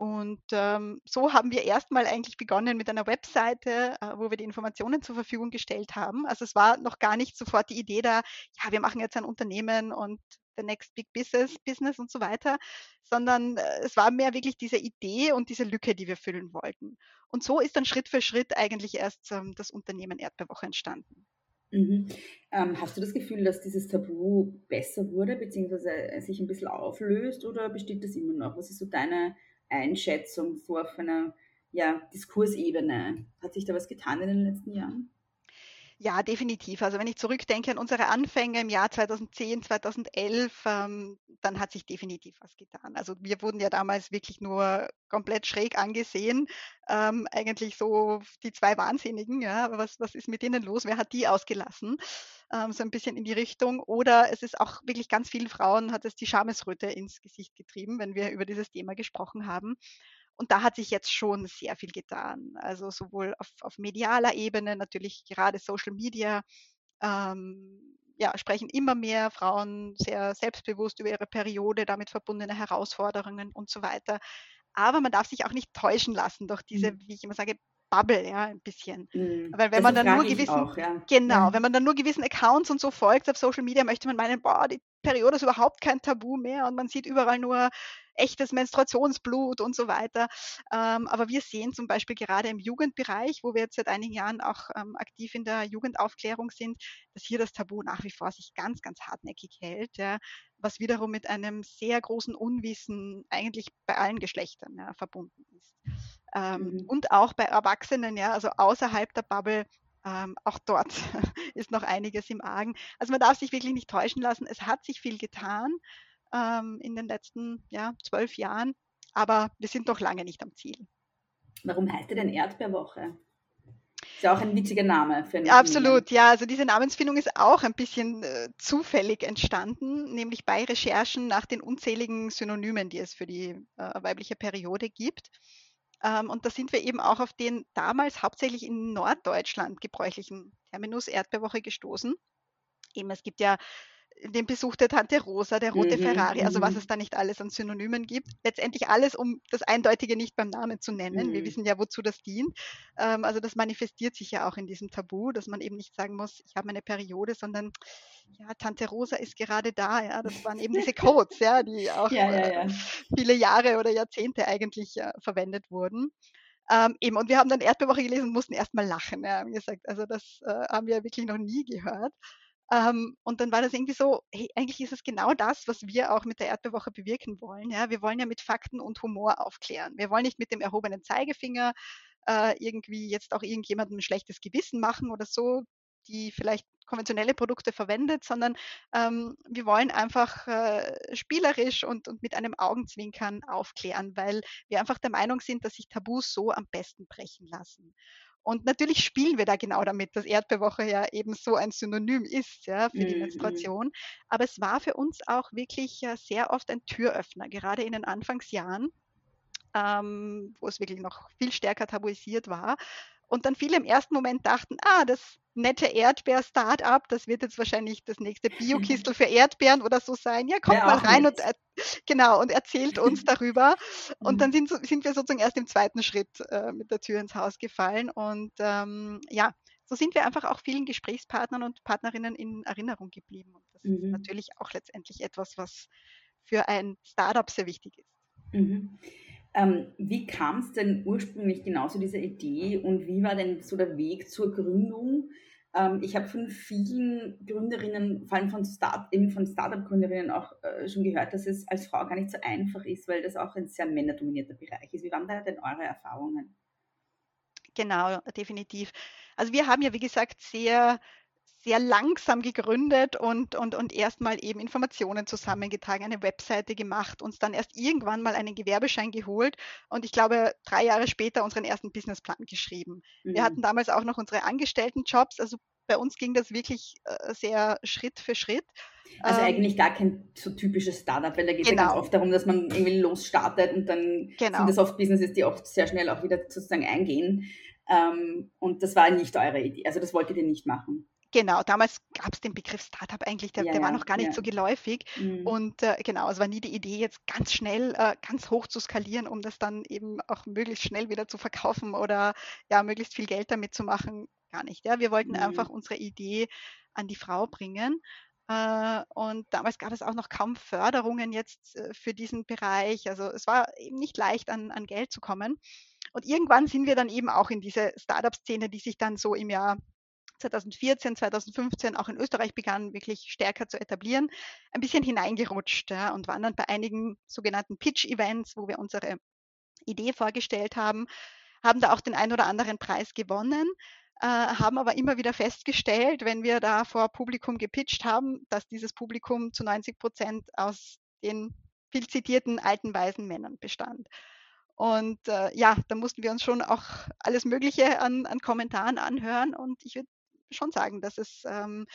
[0.00, 4.44] Und ähm, so haben wir erstmal eigentlich begonnen mit einer Webseite, äh, wo wir die
[4.44, 6.24] Informationen zur Verfügung gestellt haben.
[6.24, 8.22] Also es war noch gar nicht sofort die Idee da,
[8.64, 10.18] ja, wir machen jetzt ein Unternehmen und
[10.56, 12.56] the next big business, business und so weiter,
[13.02, 16.96] sondern äh, es war mehr wirklich diese Idee und diese Lücke, die wir füllen wollten.
[17.28, 21.26] Und so ist dann Schritt für Schritt eigentlich erst ähm, das Unternehmen Erdbeerwoche entstanden.
[21.72, 22.06] Mhm.
[22.52, 27.44] Ähm, hast du das Gefühl, dass dieses Tabu besser wurde, beziehungsweise sich ein bisschen auflöst
[27.44, 28.56] oder besteht das immer noch?
[28.56, 29.36] Was ist so deine
[29.70, 31.34] Einschätzung so auf einer
[31.72, 33.26] ja, Diskursebene?
[33.42, 35.10] Hat sich da was getan in den letzten Jahren?
[36.02, 36.80] Ja, definitiv.
[36.80, 41.84] Also wenn ich zurückdenke an unsere Anfänge im Jahr 2010, 2011, ähm, dann hat sich
[41.84, 42.96] definitiv was getan.
[42.96, 46.46] Also wir wurden ja damals wirklich nur komplett schräg angesehen.
[46.88, 50.86] Ähm, eigentlich so die zwei Wahnsinnigen, ja, was, was ist mit denen los?
[50.86, 51.98] Wer hat die ausgelassen?
[52.52, 53.80] Ähm, so ein bisschen in die Richtung.
[53.80, 57.98] Oder es ist auch wirklich ganz vielen Frauen hat es die Schamesröte ins Gesicht getrieben,
[57.98, 59.76] wenn wir über dieses Thema gesprochen haben.
[60.36, 62.54] Und da hat sich jetzt schon sehr viel getan.
[62.56, 66.42] Also sowohl auf, auf medialer Ebene, natürlich gerade Social Media,
[67.02, 73.70] ähm, ja, sprechen immer mehr Frauen sehr selbstbewusst über ihre Periode, damit verbundene Herausforderungen und
[73.70, 74.18] so weiter.
[74.72, 77.00] Aber man darf sich auch nicht täuschen lassen durch diese, mhm.
[77.06, 77.56] wie ich immer sage,
[77.90, 79.08] Bubble, ja, ein bisschen.
[79.12, 79.52] Mhm.
[79.52, 81.02] Weil wenn das man dann nur gewissen, auch, ja.
[81.08, 81.52] genau, ja.
[81.52, 84.40] wenn man dann nur gewissen Accounts und so folgt auf Social Media, möchte man meinen,
[84.40, 87.70] boah, die Periode ist überhaupt kein Tabu mehr und man sieht überall nur
[88.14, 90.28] echtes Menstruationsblut und so weiter.
[90.72, 94.40] Ähm, aber wir sehen zum Beispiel gerade im Jugendbereich, wo wir jetzt seit einigen Jahren
[94.40, 96.82] auch ähm, aktiv in der Jugendaufklärung sind,
[97.14, 100.18] dass hier das Tabu nach wie vor sich ganz, ganz hartnäckig hält, ja,
[100.58, 105.74] was wiederum mit einem sehr großen Unwissen eigentlich bei allen Geschlechtern ja, verbunden ist.
[106.34, 106.84] Ähm, mhm.
[106.86, 109.66] Und auch bei Erwachsenen, ja, also außerhalb der Bubble
[110.04, 110.88] ähm, auch dort
[111.54, 112.74] ist noch einiges im Argen.
[112.98, 114.46] Also man darf sich wirklich nicht täuschen lassen.
[114.46, 115.72] Es hat sich viel getan
[116.32, 118.74] ähm, in den letzten ja, zwölf Jahren,
[119.12, 120.86] aber wir sind doch lange nicht am Ziel.
[121.64, 123.16] Warum heißt er denn Erdbeerwoche?
[124.02, 126.30] Ist ja auch ein witziger Name für eine Absolut, ja.
[126.30, 131.60] Also diese Namensfindung ist auch ein bisschen äh, zufällig entstanden, nämlich bei Recherchen nach den
[131.60, 135.30] unzähligen Synonymen, die es für die äh, weibliche Periode gibt.
[136.02, 141.08] Ähm, und da sind wir eben auch auf den damals hauptsächlich in Norddeutschland gebräuchlichen Terminus
[141.08, 142.14] Erdbeerwoche gestoßen.
[142.94, 143.56] Eben, es gibt ja
[144.24, 146.78] den Besuch der Tante Rosa, der rote mhm, Ferrari, also was mhm.
[146.78, 148.28] es da nicht alles an Synonymen gibt.
[148.44, 151.28] Letztendlich alles, um das Eindeutige nicht beim Namen zu nennen.
[151.28, 151.32] Mhm.
[151.32, 152.58] Wir wissen ja, wozu das dient.
[152.98, 156.16] Ähm, also das manifestiert sich ja auch in diesem Tabu, dass man eben nicht sagen
[156.16, 157.72] muss, ich habe eine Periode, sondern
[158.38, 160.02] ja, Tante Rosa ist gerade da.
[160.02, 162.62] Ja, das waren eben diese Codes, ja, die auch ja, ja, ja.
[162.62, 162.68] Äh,
[163.16, 166.10] viele Jahre oder Jahrzehnte eigentlich äh, verwendet wurden.
[166.70, 169.24] Ähm, eben, und wir haben dann Erdbeerwoche gelesen und mussten erstmal lachen.
[169.24, 172.12] Ja, haben gesagt, also das äh, haben wir wirklich noch nie gehört.
[172.72, 176.12] Ähm, und dann war das irgendwie so, hey, eigentlich ist es genau das, was wir
[176.14, 177.70] auch mit der Erdbeerwoche bewirken wollen.
[177.70, 177.90] Ja?
[177.90, 179.94] Wir wollen ja mit Fakten und Humor aufklären.
[179.96, 181.72] Wir wollen nicht mit dem erhobenen Zeigefinger
[182.28, 185.62] äh, irgendwie jetzt auch irgendjemandem ein schlechtes Gewissen machen oder so,
[186.06, 188.56] die vielleicht konventionelle Produkte verwendet, sondern
[188.92, 194.98] ähm, wir wollen einfach äh, spielerisch und, und mit einem Augenzwinkern aufklären, weil wir einfach
[194.98, 197.94] der Meinung sind, dass sich Tabus so am besten brechen lassen.
[198.50, 202.66] Und natürlich spielen wir da genau damit, dass Erdbeerwoche ja eben so ein Synonym ist
[202.66, 203.20] ja, für die mhm.
[203.20, 203.92] Menstruation.
[204.28, 208.04] Aber es war für uns auch wirklich äh, sehr oft ein Türöffner, gerade in den
[208.04, 208.88] Anfangsjahren,
[209.72, 212.76] ähm, wo es wirklich noch viel stärker tabuisiert war.
[213.30, 218.02] Und dann viele im ersten Moment dachten, ah, das nette Erdbeer-Startup, das wird jetzt wahrscheinlich
[218.04, 220.48] das nächste Biokistel für Erdbeeren oder so sein.
[220.48, 221.40] Ja, kommt ja, mal rein und
[222.06, 223.76] genau und erzählt uns darüber.
[224.18, 224.38] Und mhm.
[224.38, 227.58] dann sind, sind wir sozusagen erst im zweiten Schritt äh, mit der Tür ins Haus
[227.58, 228.10] gefallen.
[228.10, 233.54] Und ähm, ja, so sind wir einfach auch vielen Gesprächspartnern und Partnerinnen in Erinnerung geblieben.
[233.54, 234.04] Und das mhm.
[234.04, 235.86] ist natürlich auch letztendlich etwas, was
[236.44, 238.10] für ein Startup sehr wichtig ist.
[238.52, 238.98] Mhm.
[239.54, 243.76] Ähm, wie kam es denn ursprünglich genau zu dieser Idee und wie war denn so
[243.76, 245.30] der Weg zur Gründung?
[245.74, 250.88] Ähm, ich habe von vielen Gründerinnen, vor allem von, Start, eben von Startup-Gründerinnen auch äh,
[250.88, 253.68] schon gehört, dass es als Frau gar nicht so einfach ist, weil das auch ein
[253.68, 255.04] sehr männerdominierter Bereich ist.
[255.04, 256.56] Wie waren da denn eure Erfahrungen?
[257.74, 258.90] Genau, definitiv.
[259.36, 260.98] Also wir haben ja, wie gesagt, sehr
[261.62, 267.52] sehr langsam gegründet und, und, und erstmal eben Informationen zusammengetragen, eine Webseite gemacht, uns dann
[267.52, 269.56] erst irgendwann mal einen Gewerbeschein geholt
[269.88, 273.02] und ich glaube drei Jahre später unseren ersten Businessplan geschrieben.
[273.24, 273.34] Mhm.
[273.34, 277.80] Wir hatten damals auch noch unsere Angestelltenjobs, also bei uns ging das wirklich äh, sehr
[277.82, 278.64] Schritt für Schritt.
[279.22, 281.82] Also ähm, eigentlich gar kein so typisches Startup, weil da geht es genau.
[281.82, 284.58] ja ganz oft darum, dass man irgendwie losstartet und dann genau.
[284.58, 287.50] sind das oft Businesses, die oft sehr schnell auch wieder sozusagen eingehen.
[287.88, 291.08] Ähm, und das war nicht eure Idee, also das wolltet ihr nicht machen.
[291.32, 294.28] Genau, damals gab es den Begriff Startup eigentlich, der, ja, der war noch gar nicht
[294.28, 294.32] ja.
[294.32, 295.04] so geläufig.
[295.16, 295.46] Mhm.
[295.46, 298.80] Und äh, genau, es war nie die Idee, jetzt ganz schnell, äh, ganz hoch zu
[298.80, 302.34] skalieren, um das dann eben auch möglichst schnell wieder zu verkaufen oder
[302.68, 304.26] ja, möglichst viel Geld damit zu machen.
[304.50, 304.84] Gar nicht.
[304.84, 304.98] Ja.
[304.98, 305.36] Wir wollten mhm.
[305.36, 306.48] einfach unsere Idee
[306.94, 308.00] an die Frau bringen.
[308.48, 313.08] Äh, und damals gab es auch noch kaum Förderungen jetzt äh, für diesen Bereich.
[313.08, 315.60] Also es war eben nicht leicht, an, an Geld zu kommen.
[316.12, 319.48] Und irgendwann sind wir dann eben auch in diese Startup-Szene, die sich dann so im
[319.48, 319.78] Jahr
[320.40, 324.28] 2014, 2015 auch in Österreich begann, wirklich stärker zu etablieren,
[324.72, 329.16] ein bisschen hineingerutscht ja, und waren dann bei einigen sogenannten Pitch-Events, wo wir unsere
[329.86, 331.06] Idee vorgestellt haben,
[331.62, 333.66] haben da auch den ein oder anderen Preis gewonnen,
[334.20, 338.92] äh, haben aber immer wieder festgestellt, wenn wir da vor Publikum gepitcht haben, dass dieses
[338.92, 341.54] Publikum zu 90 Prozent aus den
[341.92, 344.06] viel zitierten alten weisen Männern bestand.
[344.76, 346.84] Und äh, ja, da mussten wir uns schon auch
[347.18, 349.54] alles Mögliche an, an Kommentaren anhören.
[349.54, 350.08] Und ich würde
[350.50, 351.86] schon sagen, dass es ähm,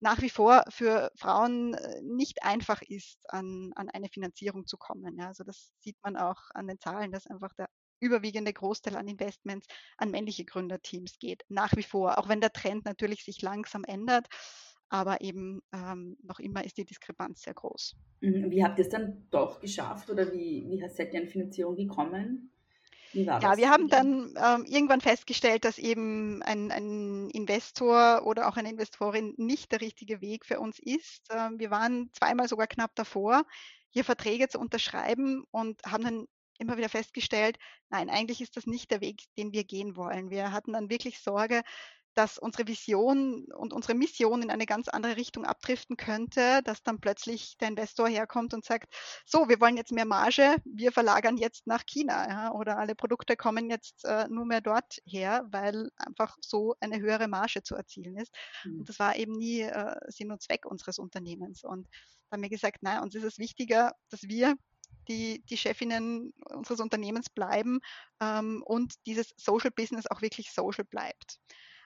[0.00, 5.18] nach wie vor für Frauen äh, nicht einfach ist, an, an eine Finanzierung zu kommen.
[5.18, 5.28] Ja.
[5.28, 7.68] Also das sieht man auch an den Zahlen, dass einfach der
[8.00, 9.66] überwiegende Großteil an Investments
[9.98, 11.42] an männliche Gründerteams geht.
[11.48, 14.26] Nach wie vor, auch wenn der Trend natürlich sich langsam ändert,
[14.88, 17.94] aber eben ähm, noch immer ist die Diskrepanz sehr groß.
[18.20, 18.50] Mhm.
[18.50, 22.50] Wie habt ihr es dann doch geschafft oder wie, wie seid ihr an Finanzierung gekommen?
[23.12, 28.70] Ja, wir haben dann ähm, irgendwann festgestellt, dass eben ein, ein, Investor oder auch eine
[28.70, 31.26] Investorin nicht der richtige Weg für uns ist.
[31.30, 33.44] Ähm, wir waren zweimal sogar knapp davor,
[33.90, 36.26] hier Verträge zu unterschreiben und haben dann
[36.58, 40.30] immer wieder festgestellt, nein, eigentlich ist das nicht der Weg, den wir gehen wollen.
[40.30, 41.62] Wir hatten dann wirklich Sorge,
[42.20, 47.00] dass unsere Vision und unsere Mission in eine ganz andere Richtung abdriften könnte, dass dann
[47.00, 48.92] plötzlich der Investor herkommt und sagt,
[49.24, 53.38] so, wir wollen jetzt mehr Marge, wir verlagern jetzt nach China ja, oder alle Produkte
[53.38, 58.18] kommen jetzt äh, nur mehr dort her, weil einfach so eine höhere Marge zu erzielen
[58.18, 58.34] ist.
[58.64, 58.80] Mhm.
[58.80, 61.64] Und das war eben nie äh, Sinn und Zweck unseres Unternehmens.
[61.64, 61.88] Und
[62.28, 64.56] da haben wir gesagt, nein, uns ist es wichtiger, dass wir
[65.08, 67.80] die, die Chefinnen unseres Unternehmens bleiben
[68.20, 71.38] ähm, und dieses Social Business auch wirklich social bleibt.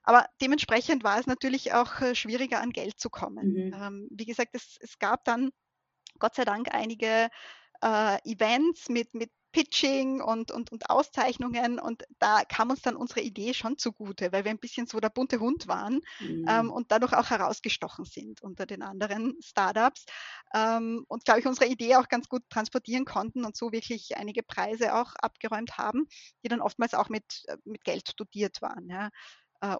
[0.04, 3.64] Aber dementsprechend war es natürlich auch äh, schwieriger, an Geld zu kommen.
[3.66, 3.72] Mhm.
[3.72, 5.50] Ähm, wie gesagt, es, es gab dann
[6.18, 7.28] Gott sei Dank einige
[7.82, 13.20] äh, Events mit, mit Pitching und, und, und Auszeichnungen und da kam uns dann unsere
[13.20, 16.44] Idee schon zugute, weil wir ein bisschen so der bunte Hund waren Mhm.
[16.48, 20.06] ähm, und dadurch auch herausgestochen sind unter den anderen Startups
[20.54, 24.42] ähm, und glaube ich unsere Idee auch ganz gut transportieren konnten und so wirklich einige
[24.42, 26.06] Preise auch abgeräumt haben,
[26.42, 28.88] die dann oftmals auch mit, äh, mit Geld dotiert waren.
[28.88, 29.10] Ja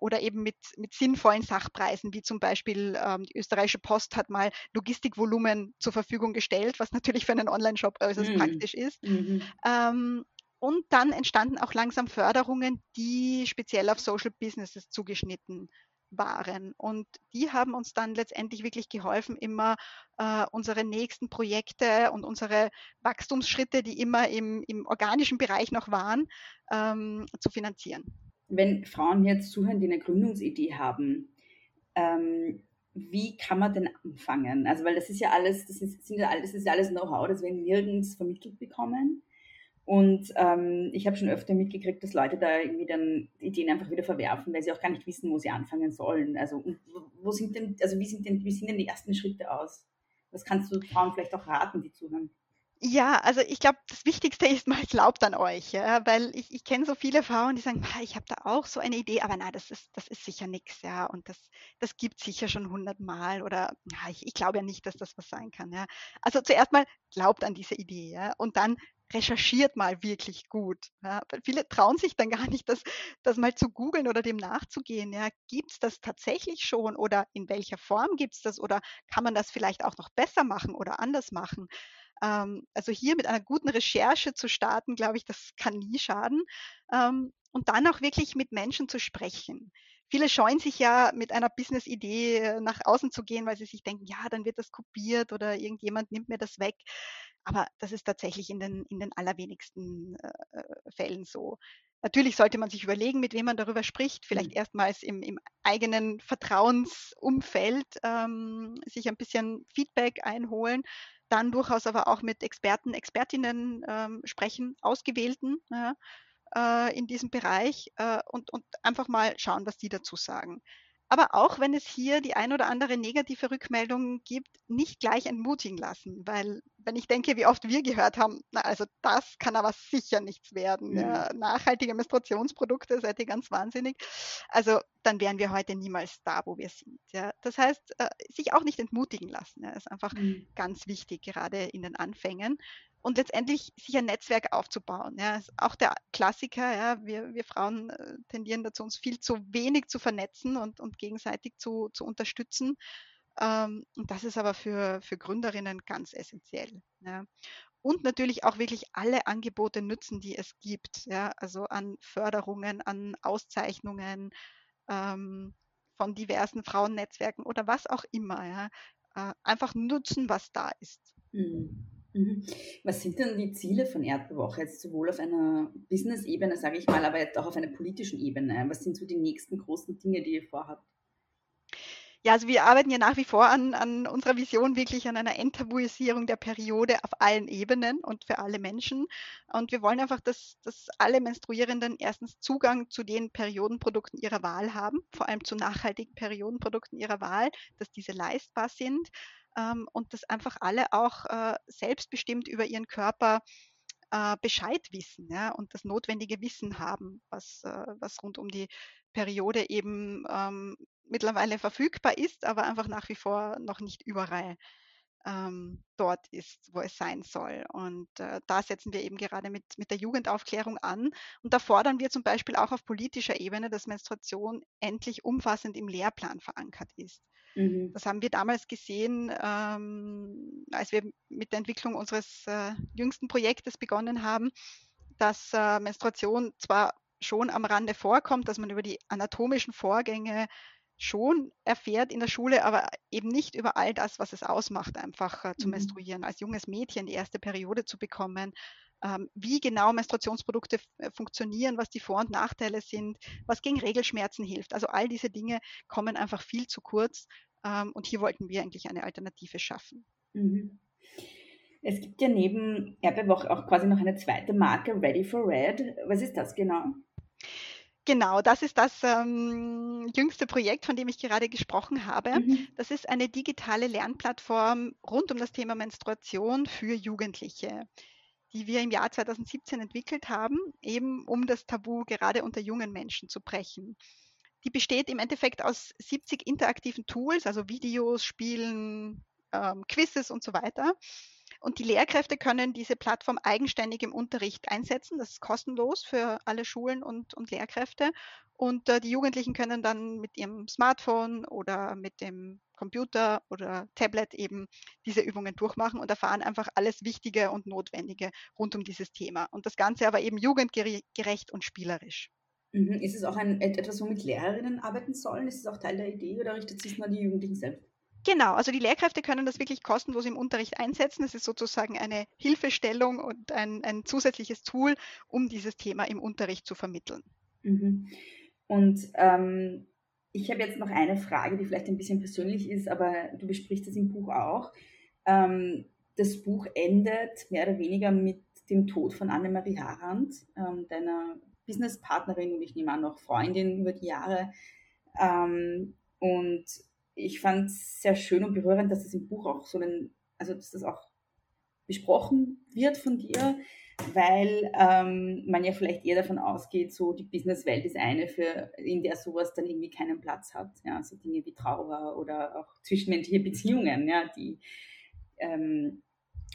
[0.01, 4.51] oder eben mit, mit sinnvollen Sachpreisen, wie zum Beispiel ähm, die österreichische Post hat mal
[4.73, 8.35] Logistikvolumen zur Verfügung gestellt, was natürlich für einen Online-Shop äußerst Mhm.
[8.35, 9.01] praktisch ist.
[9.03, 9.43] Mhm.
[9.67, 10.25] Ähm,
[10.59, 15.69] und dann entstanden auch langsam Förderungen, die speziell auf Social Businesses zugeschnitten
[16.11, 16.73] waren.
[16.77, 19.77] Und die haben uns dann letztendlich wirklich geholfen, immer
[20.17, 26.27] äh, unsere nächsten Projekte und unsere Wachstumsschritte, die immer im, im organischen Bereich noch waren,
[26.73, 28.05] ähm, zu finanzieren.
[28.57, 31.29] Wenn Frauen jetzt zuhören, die eine Gründungsidee haben,
[31.95, 32.63] ähm,
[32.95, 34.67] wie kann man denn anfangen?
[34.67, 38.15] Also, weil das ist ja alles, das ist, ja alles, alles Know-how, das wir nirgends
[38.15, 39.23] vermittelt bekommen.
[39.85, 44.03] Und ähm, ich habe schon öfter mitgekriegt, dass Leute da irgendwie dann Ideen einfach wieder
[44.03, 46.39] verwerfen, weil sie auch gar nicht wissen, wo sie anfangen sollen.
[46.39, 46.65] Also
[47.21, 49.87] wo sind denn, also wie sind denn, wie sehen denn die ersten Schritte aus?
[50.31, 52.31] Was kannst du Frauen vielleicht auch raten, die zuhören?
[52.81, 56.65] Ja, also ich glaube, das Wichtigste ist mal, glaubt an euch, ja, weil ich, ich
[56.65, 59.37] kenne so viele Frauen, die sagen, "Ah, ich habe da auch so eine Idee, aber
[59.37, 61.39] nein, das ist, das ist sicher nichts, ja, und das,
[61.79, 65.29] das gibt sicher schon hundertmal oder ja, ich, ich glaube ja nicht, dass das was
[65.29, 65.87] sein kann, ja.
[66.21, 68.77] Also zuerst mal glaubt an diese Idee, ja, und dann
[69.13, 72.83] recherchiert mal wirklich gut, ja, weil viele trauen sich dann gar nicht, das,
[73.23, 77.49] das mal zu googeln oder dem nachzugehen, ja, gibt es das tatsächlich schon oder in
[77.49, 78.81] welcher Form gibt es das oder
[79.13, 81.69] kann man das vielleicht auch noch besser machen oder anders machen?
[82.23, 86.43] Ähm, also hier mit einer guten Recherche zu starten, glaube ich, das kann nie schaden.
[86.93, 89.71] Ähm, und dann auch wirklich mit Menschen zu sprechen.
[90.11, 93.83] Viele scheuen sich ja mit einer Business-Idee äh, nach außen zu gehen, weil sie sich
[93.83, 96.75] denken, ja, dann wird das kopiert oder irgendjemand nimmt mir das weg.
[97.45, 101.59] Aber das ist tatsächlich in den, in den allerwenigsten äh, äh Fällen so.
[102.03, 104.57] Natürlich sollte man sich überlegen, mit wem man darüber spricht, vielleicht Mhm.
[104.57, 110.83] erstmals im, im eigenen Vertrauensumfeld ähm, sich ein bisschen Feedback einholen,
[111.31, 115.95] dann durchaus aber auch mit Experten, Expertinnen ähm, sprechen, ausgewählten ja,
[116.55, 120.61] äh, in diesem Bereich äh, und, und einfach mal schauen, was die dazu sagen.
[121.15, 125.79] Aber auch wenn es hier die ein oder andere negative Rückmeldung gibt, nicht gleich entmutigen
[125.79, 129.71] lassen, weil wenn ich denke, wie oft wir gehört haben, na, also das kann aber
[129.73, 130.91] sicher nichts werden.
[130.91, 130.97] Mhm.
[130.97, 133.97] Ja, nachhaltige Menstruationsprodukte, seid ihr ganz wahnsinnig.
[134.49, 136.99] Also dann wären wir heute niemals da, wo wir sind.
[137.13, 137.31] Ja.
[137.43, 140.49] Das heißt, äh, sich auch nicht entmutigen lassen, ja, ist einfach Mhm.
[140.57, 142.59] ganz wichtig, gerade in den Anfängen.
[143.05, 145.17] Und letztendlich sich ein Netzwerk aufzubauen.
[145.19, 145.37] Ja.
[145.37, 149.89] Ist auch der Klassiker, ja, wir, wir Frauen äh, tendieren dazu, uns viel zu wenig
[149.89, 152.77] zu vernetzen und, und gegenseitig zu, zu unterstützen.
[153.39, 156.81] Ähm, und das ist aber für, für Gründerinnen ganz essentiell.
[157.01, 157.27] Ja.
[157.83, 161.05] Und natürlich auch wirklich alle Angebote nützen, die es gibt.
[161.05, 161.31] Ja.
[161.37, 164.31] Also an Förderungen, an Auszeichnungen
[164.89, 165.55] ähm,
[165.99, 168.47] von diversen Frauennetzwerken oder was auch immer.
[168.47, 168.69] Ja.
[169.15, 171.15] Äh, einfach nutzen, was da ist.
[171.33, 171.94] Mhm.
[172.15, 172.47] Mhm.
[172.85, 177.05] Was sind denn die Ziele von Erdbewoche jetzt sowohl auf einer Business-Ebene, sage ich mal,
[177.05, 178.65] aber jetzt auch auf einer politischen Ebene?
[178.69, 180.87] Was sind so die nächsten großen Dinge, die ihr vorhabt?
[182.27, 185.39] Ja, also wir arbeiten ja nach wie vor an, an unserer Vision wirklich an einer
[185.39, 189.07] Enttabuisierung der Periode auf allen Ebenen und für alle Menschen.
[189.53, 194.73] Und wir wollen einfach, dass, dass alle Menstruierenden erstens Zugang zu den Periodenprodukten ihrer Wahl
[194.73, 199.11] haben, vor allem zu nachhaltigen Periodenprodukten ihrer Wahl, dass diese leistbar sind
[199.57, 203.41] ähm, und dass einfach alle auch äh, selbstbestimmt über ihren Körper
[204.11, 208.69] äh, Bescheid wissen ja, und das notwendige Wissen haben, was, äh, was rund um die
[209.13, 210.77] Periode eben ähm,
[211.09, 214.57] mittlerweile verfügbar ist, aber einfach nach wie vor noch nicht überall
[215.27, 217.65] ähm, dort ist, wo es sein soll.
[217.73, 221.11] Und äh, da setzen wir eben gerade mit, mit der Jugendaufklärung an.
[221.43, 225.89] Und da fordern wir zum Beispiel auch auf politischer Ebene, dass Menstruation endlich umfassend im
[225.89, 227.23] Lehrplan verankert ist.
[227.57, 227.95] Mhm.
[227.95, 233.79] Das haben wir damals gesehen, ähm, als wir mit der Entwicklung unseres äh, jüngsten Projektes
[233.79, 234.51] begonnen haben,
[235.19, 240.47] dass äh, Menstruation zwar schon am Rande vorkommt, dass man über die anatomischen Vorgänge
[240.97, 245.45] schon erfährt in der Schule, aber eben nicht über all das, was es ausmacht, einfach
[245.45, 245.71] äh, zu Mhm.
[245.71, 248.53] menstruieren, als junges Mädchen die erste Periode zu bekommen,
[249.35, 254.73] wie genau Menstruationsprodukte äh, funktionieren, was die Vor- und Nachteile sind, was gegen Regelschmerzen hilft.
[254.73, 257.27] Also all diese Dinge kommen einfach viel zu kurz
[257.65, 260.05] ähm, und hier wollten wir eigentlich eine Alternative schaffen.
[260.33, 260.79] Mhm.
[261.83, 265.83] Es gibt ja neben Erdbewoche auch quasi noch eine zweite Marke, Ready for Red.
[266.07, 266.85] Was ist das genau?
[268.07, 272.41] Genau, das ist das ähm, jüngste Projekt, von dem ich gerade gesprochen habe.
[272.41, 272.69] Mhm.
[272.77, 277.87] Das ist eine digitale Lernplattform rund um das Thema Menstruation für Jugendliche,
[278.55, 283.29] die wir im Jahr 2017 entwickelt haben, eben um das Tabu gerade unter jungen Menschen
[283.29, 283.97] zu brechen.
[284.65, 290.53] Die besteht im Endeffekt aus 70 interaktiven Tools, also Videos, Spielen, ähm, Quizzes und so
[290.53, 290.95] weiter
[291.65, 295.17] und die Lehrkräfte können diese Plattform eigenständig im Unterricht einsetzen.
[295.17, 298.13] Das ist kostenlos für alle Schulen und, und Lehrkräfte.
[298.53, 304.35] Und äh, die Jugendlichen können dann mit ihrem Smartphone oder mit dem Computer oder Tablet
[304.35, 304.67] eben
[305.07, 309.47] diese Übungen durchmachen und erfahren einfach alles Wichtige und Notwendige rund um dieses Thema.
[309.51, 312.31] Und das Ganze aber eben jugendgerecht und spielerisch.
[312.73, 313.01] Mhm.
[313.01, 315.49] Ist es auch ein, etwas, womit Lehrerinnen arbeiten sollen?
[315.49, 317.94] Ist es auch Teil der Idee oder richtet sich nur an die Jugendlichen selbst?
[318.25, 321.25] Genau, also die Lehrkräfte können das wirklich kostenlos im Unterricht einsetzen.
[321.25, 324.95] Es ist sozusagen eine Hilfestellung und ein, ein zusätzliches Tool,
[325.29, 327.23] um dieses Thema im Unterricht zu vermitteln.
[327.63, 328.09] Mhm.
[328.67, 329.87] Und ähm,
[330.33, 333.87] ich habe jetzt noch eine Frage, die vielleicht ein bisschen persönlich ist, aber du besprichst
[333.87, 334.73] das im Buch auch.
[335.27, 335.85] Ähm,
[336.17, 342.55] das Buch endet mehr oder weniger mit dem Tod von Annemarie Harand, ähm, deiner Businesspartnerin
[342.55, 344.53] und ich nehme an noch Freundin über die Jahre.
[345.21, 346.65] Ähm, und
[347.15, 350.55] ich fand es sehr schön und berührend, dass das im Buch auch so ein, also
[350.55, 351.01] dass das auch
[351.87, 353.59] besprochen wird von dir,
[354.13, 359.03] weil ähm, man ja vielleicht eher davon ausgeht, so die Businesswelt ist eine, für, in
[359.03, 360.71] der sowas dann irgendwie keinen Platz hat.
[360.85, 364.59] Ja, so Dinge wie Trauer oder auch zwischenmenschliche Beziehungen, ja, die,
[365.39, 366.03] ähm,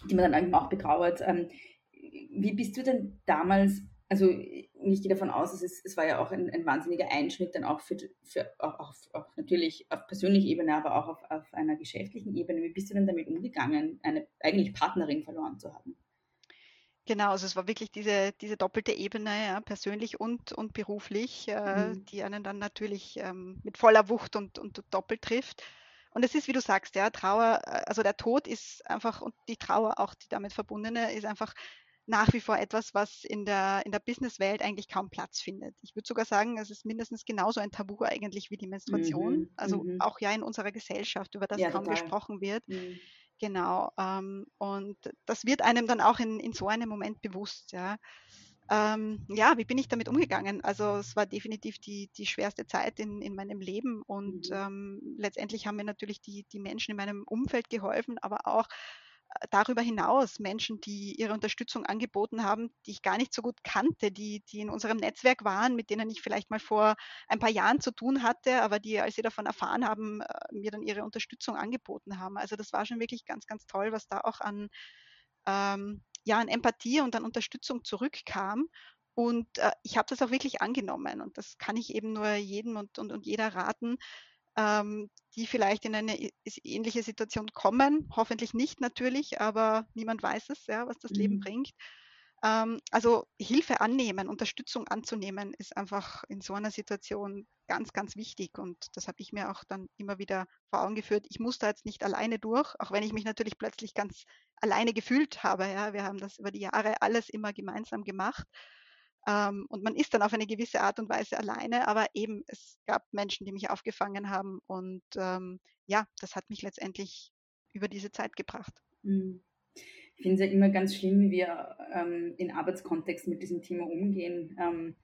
[0.10, 1.22] die man dann auch betrauert.
[1.26, 1.48] Ähm,
[1.92, 6.32] wie bist du denn damals also ich gehe davon aus, es, es war ja auch
[6.32, 10.76] ein, ein, wahnsinniger Einschnitt dann auch für, für auch, auch, auch, natürlich auf persönlicher Ebene,
[10.76, 12.62] aber auch auf, auf, einer geschäftlichen Ebene.
[12.64, 15.96] Wie bist du denn damit umgegangen, eine eigentlich Partnerin verloren zu haben?
[17.06, 21.90] Genau, also es war wirklich diese, diese doppelte Ebene, ja, persönlich und, und beruflich, äh,
[21.90, 22.06] mhm.
[22.06, 25.64] die einen dann natürlich ähm, mit voller Wucht und, und doppelt trifft.
[26.12, 29.34] Und es ist, wie du sagst, ja, Trauer, äh, also der Tod ist einfach und
[29.48, 31.54] die Trauer auch, die damit verbundene, ist einfach
[32.10, 35.76] nach wie vor etwas, was in der, in der Businesswelt eigentlich kaum Platz findet.
[35.84, 39.42] Ich würde sogar sagen, es ist mindestens genauso ein Tabu eigentlich wie die Menstruation.
[39.42, 40.02] Mhm, also mhm.
[40.02, 42.02] auch ja in unserer Gesellschaft, über das ja, kaum total.
[42.02, 42.68] gesprochen wird.
[42.68, 43.00] Mhm.
[43.40, 43.92] Genau.
[44.00, 44.98] Ähm, und
[45.28, 47.98] das wird einem dann auch in, in so einem Moment bewusst, ja.
[48.72, 50.64] Ähm, ja, wie bin ich damit umgegangen?
[50.64, 54.56] Also es war definitiv die, die schwerste Zeit in, in meinem Leben und mhm.
[54.56, 58.68] ähm, letztendlich haben mir natürlich die, die Menschen in meinem Umfeld geholfen, aber auch
[59.52, 64.12] darüber hinaus Menschen, die ihre Unterstützung angeboten haben, die ich gar nicht so gut kannte,
[64.12, 66.96] die, die in unserem Netzwerk waren, mit denen ich vielleicht mal vor
[67.28, 70.72] ein paar Jahren zu tun hatte, aber die, als sie davon erfahren haben, äh, mir
[70.72, 72.38] dann ihre Unterstützung angeboten haben.
[72.38, 74.70] Also das war schon wirklich ganz, ganz toll, was da auch an,
[75.46, 78.68] ähm, ja, an Empathie und an Unterstützung zurückkam.
[79.14, 81.22] Und äh, ich habe das auch wirklich angenommen.
[81.22, 83.98] Und das kann ich eben nur jedem und, und, und jeder raten,
[84.58, 86.18] ähm, die vielleicht in eine
[86.64, 88.10] ähnliche Situation kommen.
[88.16, 91.18] Hoffentlich nicht natürlich, aber niemand weiß es, ja, was das mhm.
[91.18, 91.72] Leben bringt.
[92.44, 98.58] Ähm, also Hilfe annehmen, Unterstützung anzunehmen, ist einfach in so einer Situation ganz, ganz wichtig.
[98.58, 101.26] Und das habe ich mir auch dann immer wieder vor Augen geführt.
[101.30, 104.24] Ich muss da jetzt nicht alleine durch, auch wenn ich mich natürlich plötzlich ganz
[104.58, 105.68] alleine gefühlt habe.
[105.68, 105.94] Ja.
[105.94, 108.46] Wir haben das über die Jahre alles immer gemeinsam gemacht.
[109.28, 112.80] Ähm, und man ist dann auf eine gewisse Art und Weise alleine, aber eben es
[112.86, 117.32] gab Menschen, die mich aufgefangen haben und ähm, ja, das hat mich letztendlich
[117.74, 118.74] über diese Zeit gebracht.
[119.04, 119.42] Mhm.
[120.16, 123.86] Ich finde es ja immer ganz schlimm, wie wir ähm, in Arbeitskontext mit diesem Thema
[123.86, 124.58] umgehen.
[124.60, 124.96] Ähm,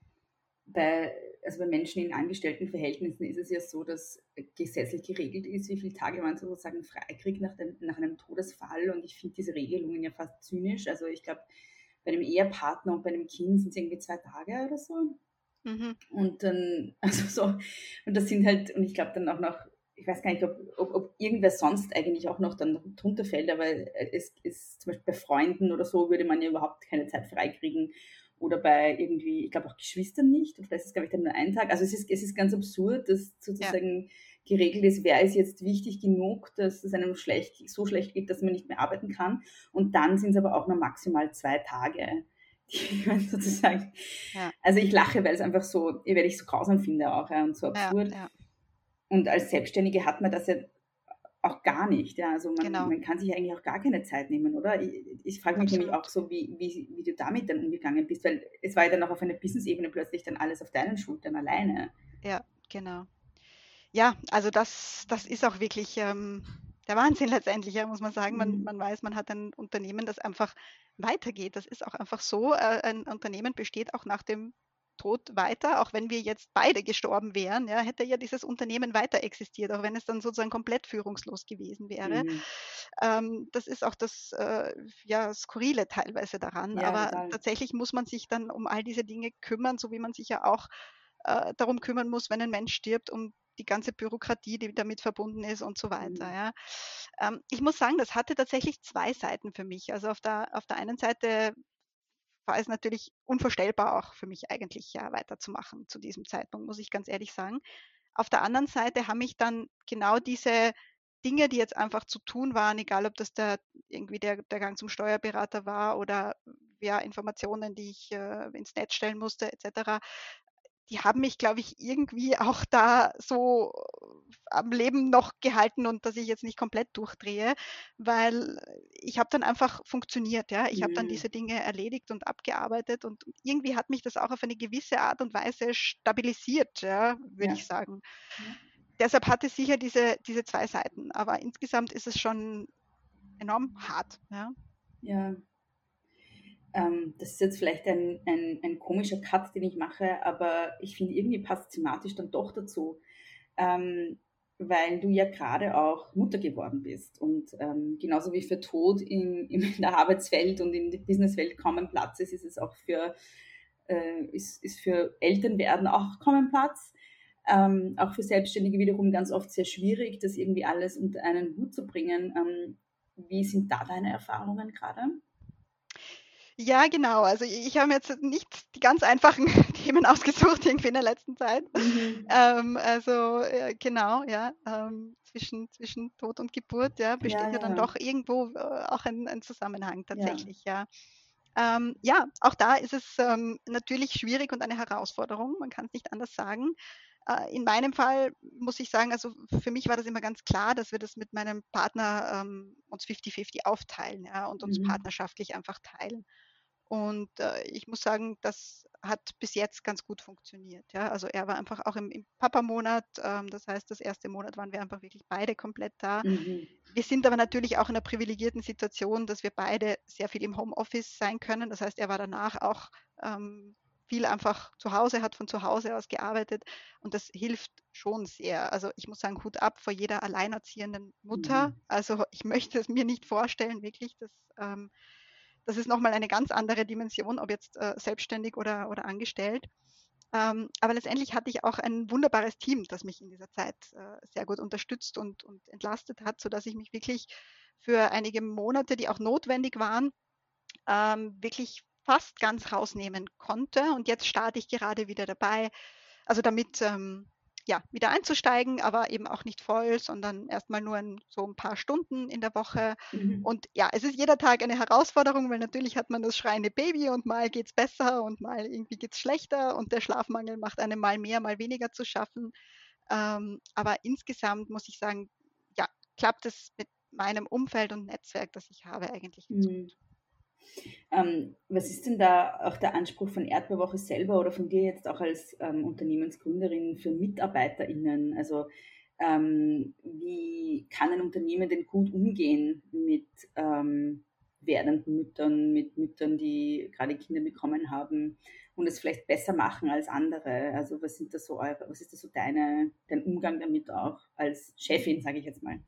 [0.66, 4.22] bei, also bei Menschen in angestellten Verhältnissen ist es ja so, dass
[4.58, 8.90] gesetzlich geregelt ist, wie viele Tage man sozusagen freikriegt nach, nach einem Todesfall.
[8.90, 10.88] Und ich finde diese Regelungen ja fast zynisch.
[10.88, 11.42] Also ich glaube,
[12.06, 15.18] bei einem Ehepartner und bei einem Kind sind es irgendwie zwei Tage oder so.
[15.64, 15.96] Mhm.
[16.10, 17.58] Und dann, also so,
[18.06, 19.58] und das sind halt, und ich glaube dann auch noch,
[19.96, 23.50] ich weiß gar nicht, ob, ob, ob irgendwer sonst eigentlich auch noch dann drunter fällt,
[23.50, 27.28] aber es ist zum Beispiel bei Freunden oder so würde man ja überhaupt keine Zeit
[27.28, 27.92] freikriegen.
[28.38, 31.24] Oder bei irgendwie, ich glaube auch Geschwistern nicht, oder vielleicht ist es, glaube ich, dann
[31.24, 31.72] nur ein Tag.
[31.72, 34.10] Also es ist, es ist ganz absurd, dass sozusagen ja
[34.46, 38.42] geregelt ist, wer ist jetzt wichtig genug, dass es einem schlecht, so schlecht geht, dass
[38.42, 39.42] man nicht mehr arbeiten kann.
[39.72, 42.24] Und dann sind es aber auch nur maximal zwei Tage,
[42.72, 43.92] die man sozusagen.
[44.34, 44.52] Ja.
[44.62, 47.58] Also ich lache, weil es einfach so, weil ich so grausam finde auch ja, und
[47.58, 48.12] so absurd.
[48.12, 48.30] Ja,
[49.08, 50.56] und als Selbstständige hat man das ja
[51.42, 52.18] auch gar nicht.
[52.18, 52.32] Ja.
[52.32, 52.88] Also man, genau.
[52.88, 54.82] man kann sich eigentlich auch gar keine Zeit nehmen, oder?
[54.82, 55.88] Ich, ich frage mich Absolut.
[55.88, 58.90] nämlich auch so, wie, wie, wie du damit dann umgegangen bist, weil es war ja
[58.90, 61.92] dann auch auf einer Business-Ebene plötzlich dann alles auf deinen Schultern alleine.
[62.24, 63.06] Ja, genau
[63.96, 66.44] ja, also das, das ist auch wirklich ähm,
[66.88, 68.36] der Wahnsinn letztendlich, ja, muss man sagen.
[68.36, 68.64] Man, mhm.
[68.64, 70.54] man weiß, man hat ein Unternehmen, das einfach
[70.98, 71.56] weitergeht.
[71.56, 72.54] Das ist auch einfach so.
[72.54, 74.54] Äh, ein Unternehmen besteht auch nach dem
[74.98, 79.24] tot weiter, auch wenn wir jetzt beide gestorben wären, ja, hätte ja dieses Unternehmen weiter
[79.24, 82.24] existiert, auch wenn es dann sozusagen komplett führungslos gewesen wäre.
[82.24, 82.42] Mhm.
[83.02, 84.74] Ähm, das ist auch das äh,
[85.04, 86.78] ja, Skurrile teilweise daran.
[86.78, 87.30] Ja, Aber total.
[87.30, 90.44] tatsächlich muss man sich dann um all diese Dinge kümmern, so wie man sich ja
[90.46, 90.68] auch
[91.26, 95.44] äh, darum kümmern muss, wenn ein Mensch stirbt, um die ganze Bürokratie, die damit verbunden
[95.44, 96.34] ist und so weiter.
[96.34, 96.52] Ja.
[97.20, 99.94] Ähm, ich muss sagen, das hatte tatsächlich zwei Seiten für mich.
[99.94, 101.54] Also auf der, auf der einen Seite
[102.46, 106.92] war es natürlich unvorstellbar auch für mich eigentlich ja weiterzumachen zu diesem Zeitpunkt, muss ich
[106.92, 107.60] ganz ehrlich sagen.
[108.14, 110.72] Auf der anderen Seite haben mich dann genau diese
[111.26, 114.78] Dinge, die jetzt einfach zu tun waren, egal ob das der irgendwie der, der Gang
[114.78, 116.36] zum Steuerberater war oder
[116.80, 120.00] ja, Informationen, die ich äh, ins Netz stellen musste, etc.,
[120.90, 123.74] die haben mich, glaube ich, irgendwie auch da so
[124.52, 127.56] am Leben noch gehalten und dass ich jetzt nicht komplett durchdrehe,
[127.98, 128.60] weil
[128.92, 130.68] ich habe dann einfach funktioniert, ja.
[130.68, 130.84] Ich mhm.
[130.84, 131.10] habe dann mhm.
[131.10, 135.22] diese Dinge erledigt und abgearbeitet und irgendwie hat mich das auch auf eine gewisse Art
[135.22, 137.54] und Weise stabilisiert, ja, würde ja.
[137.54, 138.02] ich sagen.
[138.38, 138.44] Ja.
[139.00, 142.68] Deshalb hatte es sicher diese, diese zwei Seiten, aber insgesamt ist es schon
[143.40, 144.52] enorm hart, ja.
[145.02, 145.36] Ja,
[147.18, 151.14] das ist jetzt vielleicht ein, ein, ein, komischer Cut, den ich mache, aber ich finde,
[151.14, 153.00] irgendwie passt thematisch dann doch dazu,
[153.56, 154.20] ähm,
[154.58, 157.22] weil du ja gerade auch Mutter geworden bist.
[157.22, 161.88] Und ähm, genauso wie für Tod in, in, der Arbeitswelt und in der Businesswelt kaum
[161.90, 163.16] Platz ist, ist es auch für,
[163.88, 166.94] äh, ist, ist für Elternwerden auch kaum Platz.
[167.48, 171.74] Ähm, auch für Selbstständige wiederum ganz oft sehr schwierig, das irgendwie alles unter einen Hut
[171.74, 172.34] zu bringen.
[172.36, 172.78] Ähm,
[173.16, 175.02] wie sind da deine Erfahrungen gerade?
[176.58, 177.24] Ja, genau.
[177.24, 181.64] Also ich habe jetzt nicht die ganz einfachen Themen ausgesucht irgendwie in der letzten Zeit.
[181.76, 182.28] Mhm.
[182.30, 187.54] Ähm, also äh, genau, ja, ähm, zwischen, zwischen Tod und Geburt, ja, besteht ja, ja.
[187.54, 190.86] ja dann doch irgendwo äh, auch ein, ein, Zusammenhang tatsächlich, ja.
[191.58, 191.78] Ja.
[191.78, 195.94] Ähm, ja, auch da ist es ähm, natürlich schwierig und eine Herausforderung, man kann es
[195.94, 196.74] nicht anders sagen.
[197.28, 200.76] Äh, in meinem Fall muss ich sagen, also für mich war das immer ganz klar,
[200.76, 204.84] dass wir das mit meinem Partner ähm, uns 50-50 aufteilen und uns mhm.
[204.84, 206.26] partnerschaftlich einfach teilen.
[206.88, 210.86] Und äh, ich muss sagen, das hat bis jetzt ganz gut funktioniert.
[210.94, 211.10] Ja?
[211.10, 213.06] Also er war einfach auch im, im Papa-Monat.
[213.24, 216.22] Ähm, das heißt, das erste Monat waren wir einfach wirklich beide komplett da.
[216.24, 216.68] Mhm.
[216.94, 220.58] Wir sind aber natürlich auch in einer privilegierten Situation, dass wir beide sehr viel im
[220.58, 221.70] Homeoffice sein können.
[221.70, 222.90] Das heißt, er war danach auch
[223.22, 223.76] ähm,
[224.08, 226.64] viel einfach zu Hause, hat von zu Hause aus gearbeitet
[227.00, 228.72] und das hilft schon sehr.
[228.72, 231.70] Also ich muss sagen, Hut ab vor jeder alleinerziehenden Mutter.
[231.70, 231.82] Mhm.
[231.88, 234.92] Also ich möchte es mir nicht vorstellen, wirklich, dass ähm,
[235.66, 239.66] das ist nochmal eine ganz andere Dimension, ob jetzt äh, selbstständig oder, oder angestellt.
[240.34, 244.18] Ähm, aber letztendlich hatte ich auch ein wunderbares Team, das mich in dieser Zeit äh,
[244.34, 247.28] sehr gut unterstützt und, und entlastet hat, sodass ich mich wirklich
[247.80, 250.12] für einige Monate, die auch notwendig waren,
[250.88, 253.82] ähm, wirklich fast ganz rausnehmen konnte.
[253.94, 255.70] Und jetzt starte ich gerade wieder dabei,
[256.26, 257.32] also damit ähm,
[257.68, 261.76] ja, wieder einzusteigen, aber eben auch nicht voll, sondern erstmal nur in so ein paar
[261.76, 262.96] Stunden in der Woche.
[263.12, 263.44] Mhm.
[263.44, 267.10] Und ja, es ist jeder Tag eine Herausforderung, weil natürlich hat man das schreiende Baby
[267.10, 270.80] und mal geht es besser und mal irgendwie geht es schlechter und der Schlafmangel macht
[270.80, 272.52] einem mal mehr, mal weniger zu schaffen.
[273.10, 275.30] Ähm, aber insgesamt muss ich sagen,
[275.78, 275.88] ja,
[276.18, 279.82] klappt es mit meinem Umfeld und Netzwerk, das ich habe, eigentlich ganz mhm.
[279.84, 279.98] gut.
[281.12, 285.08] Ähm, was ist denn da auch der Anspruch von Erdbeerwoche selber oder von dir jetzt
[285.08, 288.36] auch als ähm, Unternehmensgründerin für MitarbeiterInnen?
[288.38, 288.66] Also
[289.20, 294.26] ähm, wie kann ein Unternehmen denn gut umgehen mit ähm,
[294.62, 298.38] werdenden Müttern, mit Müttern, die gerade Kinder bekommen haben
[298.76, 300.74] und es vielleicht besser machen als andere?
[300.74, 304.20] Also was sind da so eure, was ist da so deine, dein Umgang damit auch
[304.36, 305.80] als Chefin, sage ich jetzt mal?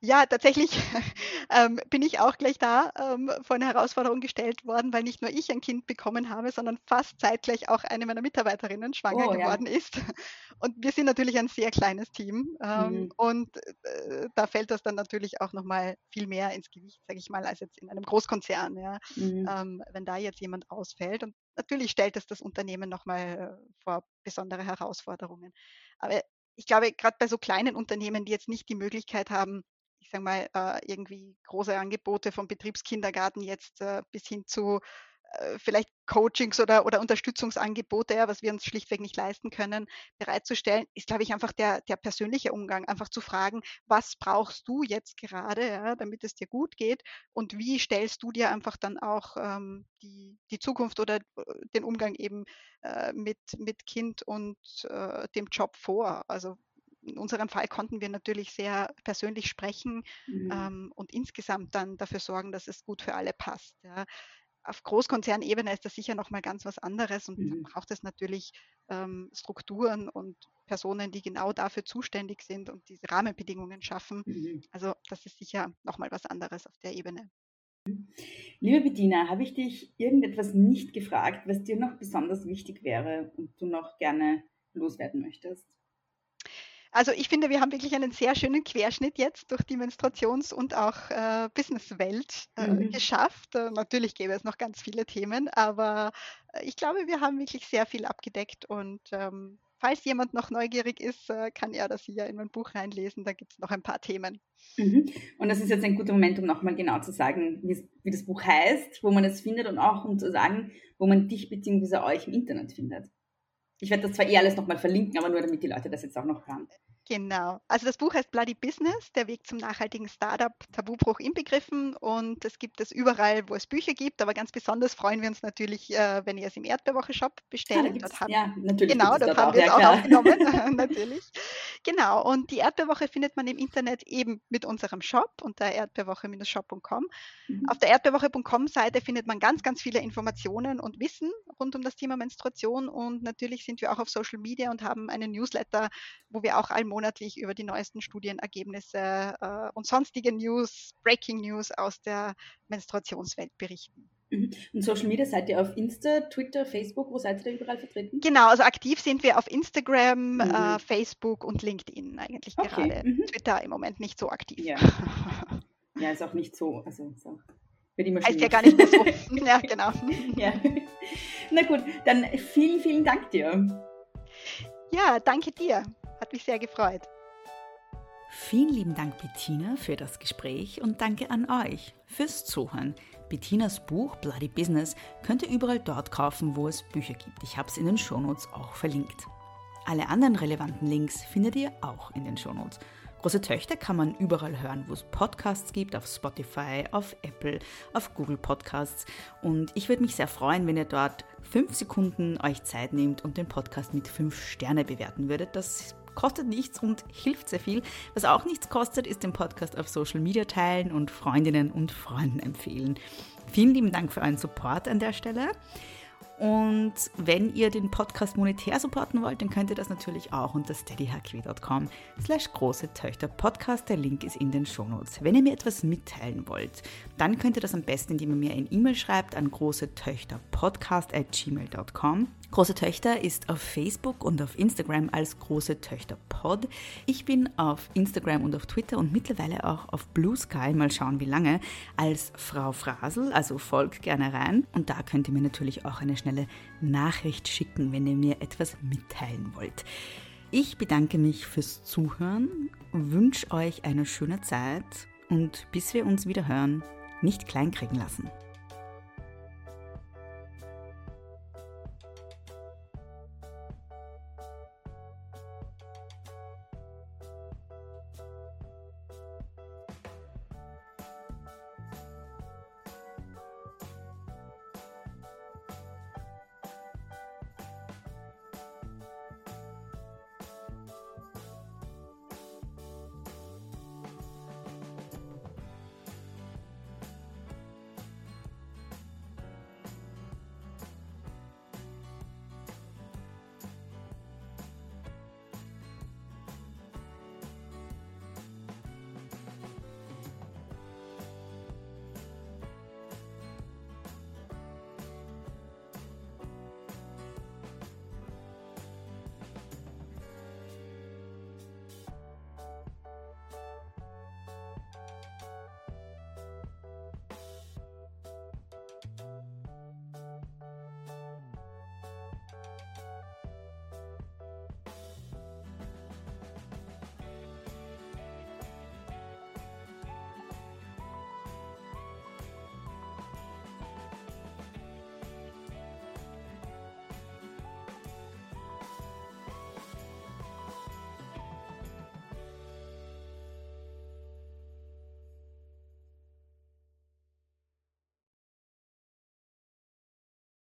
[0.00, 0.70] Ja, tatsächlich
[1.50, 5.30] ähm, bin ich auch gleich da ähm, vor eine Herausforderung gestellt worden, weil nicht nur
[5.30, 9.66] ich ein Kind bekommen habe, sondern fast zeitgleich auch eine meiner Mitarbeiterinnen schwanger oh, geworden
[9.66, 9.72] ja.
[9.72, 9.96] ist.
[10.60, 13.12] Und wir sind natürlich ein sehr kleines Team ähm, mhm.
[13.18, 17.28] und äh, da fällt das dann natürlich auch nochmal viel mehr ins Gewicht, sage ich
[17.28, 19.46] mal, als jetzt in einem Großkonzern, ja, mhm.
[19.50, 21.22] Ähm, wenn da jetzt jemand ausfällt.
[21.22, 25.52] Und natürlich stellt es das Unternehmen nochmal äh, vor besondere Herausforderungen.
[25.98, 26.22] Aber
[26.54, 29.62] ich glaube, gerade bei so kleinen Unternehmen, die jetzt nicht die Möglichkeit haben,
[30.06, 34.78] ich sage mal, äh, irgendwie große Angebote vom Betriebskindergarten jetzt äh, bis hin zu
[35.32, 39.86] äh, vielleicht Coachings oder, oder Unterstützungsangebote, was wir uns schlichtweg nicht leisten können,
[40.18, 44.84] bereitzustellen, ist, glaube ich, einfach der, der persönliche Umgang, einfach zu fragen, was brauchst du
[44.84, 47.02] jetzt gerade, ja, damit es dir gut geht
[47.32, 51.18] und wie stellst du dir einfach dann auch ähm, die, die Zukunft oder
[51.74, 52.44] den Umgang eben
[52.82, 54.56] äh, mit, mit Kind und
[54.88, 56.22] äh, dem Job vor.
[56.28, 56.56] Also
[57.06, 60.50] in unserem Fall konnten wir natürlich sehr persönlich sprechen mhm.
[60.52, 63.76] ähm, und insgesamt dann dafür sorgen, dass es gut für alle passt.
[63.82, 64.04] Ja.
[64.64, 67.50] auf Großkonzernebene ist das sicher nochmal ganz was anderes und mhm.
[67.50, 68.52] dann braucht es natürlich
[68.88, 70.36] ähm, Strukturen und
[70.66, 74.22] Personen, die genau dafür zuständig sind und diese Rahmenbedingungen schaffen.
[74.26, 74.62] Mhm.
[74.72, 77.30] Also das ist sicher nochmal was anderes auf der Ebene.
[78.58, 83.60] Liebe Bettina, habe ich dich irgendetwas nicht gefragt, was dir noch besonders wichtig wäre und
[83.60, 84.42] du noch gerne
[84.72, 85.68] loswerden möchtest?
[86.92, 90.74] Also ich finde, wir haben wirklich einen sehr schönen Querschnitt jetzt durch die Menstruations- und
[90.74, 92.90] auch äh, Businesswelt äh, mhm.
[92.90, 93.54] geschafft.
[93.54, 96.12] Äh, natürlich gäbe es noch ganz viele Themen, aber
[96.52, 101.00] äh, ich glaube, wir haben wirklich sehr viel abgedeckt und ähm, falls jemand noch neugierig
[101.00, 103.24] ist, äh, kann er das hier in mein Buch reinlesen.
[103.24, 104.40] Da gibt es noch ein paar Themen.
[104.76, 105.06] Mhm.
[105.38, 108.42] Und das ist jetzt ein guter Moment, um nochmal genau zu sagen, wie das Buch
[108.42, 111.98] heißt, wo man es findet und auch um zu sagen, wo man dich bzw.
[111.98, 113.10] euch im Internet findet.
[113.80, 116.16] Ich werde das zwar eh alles nochmal verlinken, aber nur damit die Leute das jetzt
[116.16, 116.68] auch noch hören.
[117.08, 117.60] Genau.
[117.68, 121.94] Also das Buch heißt Bloody Business, der Weg zum nachhaltigen Startup, Tabubruch inbegriffen.
[121.94, 124.20] Und es gibt es überall, wo es Bücher gibt.
[124.20, 128.02] Aber ganz besonders freuen wir uns natürlich, äh, wenn ihr es im Erdbeerwoche-Shop bestellt.
[128.02, 128.92] Ah, haben, ja, natürlich.
[128.92, 130.36] Genau, dort haben wir es ja, auch aufgenommen.
[130.76, 131.30] natürlich.
[131.84, 132.28] Genau.
[132.28, 137.06] Und die Erdbeerwoche findet man im Internet eben mit unserem Shop unter erdbeerwoche-shop.com.
[137.46, 137.68] Mhm.
[137.68, 141.30] Auf der erdbeerwoche.com-Seite findet man ganz, ganz viele Informationen und Wissen
[141.60, 142.88] rund um das Thema Menstruation.
[142.88, 145.88] Und natürlich sind wir auch auf Social Media und haben einen Newsletter,
[146.30, 151.70] wo wir auch allmonatlich monatlich über die neuesten Studienergebnisse äh, und sonstige News, Breaking News
[151.70, 152.34] aus der
[152.68, 154.08] Menstruationswelt berichten.
[154.30, 154.50] Mhm.
[154.72, 158.20] Und Social Media seid ihr auf Insta, Twitter, Facebook, wo seid ihr da überall vertreten?
[158.20, 160.40] Genau, also aktiv sind wir auf Instagram, mhm.
[160.40, 162.88] äh, Facebook und LinkedIn eigentlich okay.
[162.88, 163.06] gerade.
[163.06, 163.26] Mhm.
[163.26, 164.58] Twitter im Moment nicht so aktiv.
[164.58, 164.78] Ja,
[166.00, 167.38] ja ist auch nicht so, also auch
[167.96, 169.04] wird immer Heißt ja gar nicht mehr so.
[169.44, 169.92] ja, genau.
[170.36, 170.54] ja.
[171.50, 173.84] Na gut, dann vielen, vielen Dank dir.
[174.92, 175.82] Ja, danke dir.
[176.36, 177.00] Mich sehr gefreut.
[178.28, 182.94] Vielen lieben Dank, Bettina, für das Gespräch und danke an euch fürs Zuhören.
[183.30, 187.42] Bettinas Buch Bloody Business könnt ihr überall dort kaufen, wo es Bücher gibt.
[187.42, 189.26] Ich habe es in den Shownotes auch verlinkt.
[189.86, 192.80] Alle anderen relevanten Links findet ihr auch in den Shownotes.
[193.22, 197.60] Große Töchter kann man überall hören, wo es Podcasts gibt, auf Spotify, auf Apple,
[197.94, 199.06] auf Google Podcasts.
[199.40, 203.38] Und ich würde mich sehr freuen, wenn ihr dort fünf Sekunden euch Zeit nehmt und
[203.38, 205.56] den Podcast mit fünf Sterne bewerten würdet.
[205.56, 207.82] Das kostet nichts und hilft sehr viel.
[208.14, 212.40] Was auch nichts kostet, ist den Podcast auf Social Media teilen und Freundinnen und Freunden
[212.40, 212.98] empfehlen.
[213.52, 215.52] Vielen lieben Dank für euren Support an der Stelle.
[216.38, 220.74] Und wenn ihr den Podcast monetär supporten wollt, dann könnt ihr das natürlich auch unter
[220.74, 221.88] steadyhq.com
[222.22, 223.88] slash große Töchter Podcast.
[223.88, 225.22] Der Link ist in den Shownotes.
[225.22, 226.82] Wenn ihr mir etwas mitteilen wollt,
[227.16, 230.38] dann könnt ihr das am besten, indem ihr mir ein E-Mail schreibt an große Töchter
[230.50, 232.28] Podcast at gmail.com.
[232.52, 236.68] Große Töchter ist auf Facebook und auf Instagram als Große Töchter Pod.
[237.04, 241.20] Ich bin auf Instagram und auf Twitter und mittlerweile auch auf Blue Sky, mal schauen
[241.20, 241.60] wie lange,
[241.96, 244.66] als Frau Frasel, also folgt gerne rein.
[244.72, 246.46] Und da könnt ihr mir natürlich auch eine schnelle
[246.80, 249.84] Nachricht schicken, wenn ihr mir etwas mitteilen wollt.
[250.50, 256.46] Ich bedanke mich fürs Zuhören, wünsche euch eine schöne Zeit und bis wir uns wieder
[256.46, 256.82] hören,
[257.20, 258.30] nicht kleinkriegen lassen.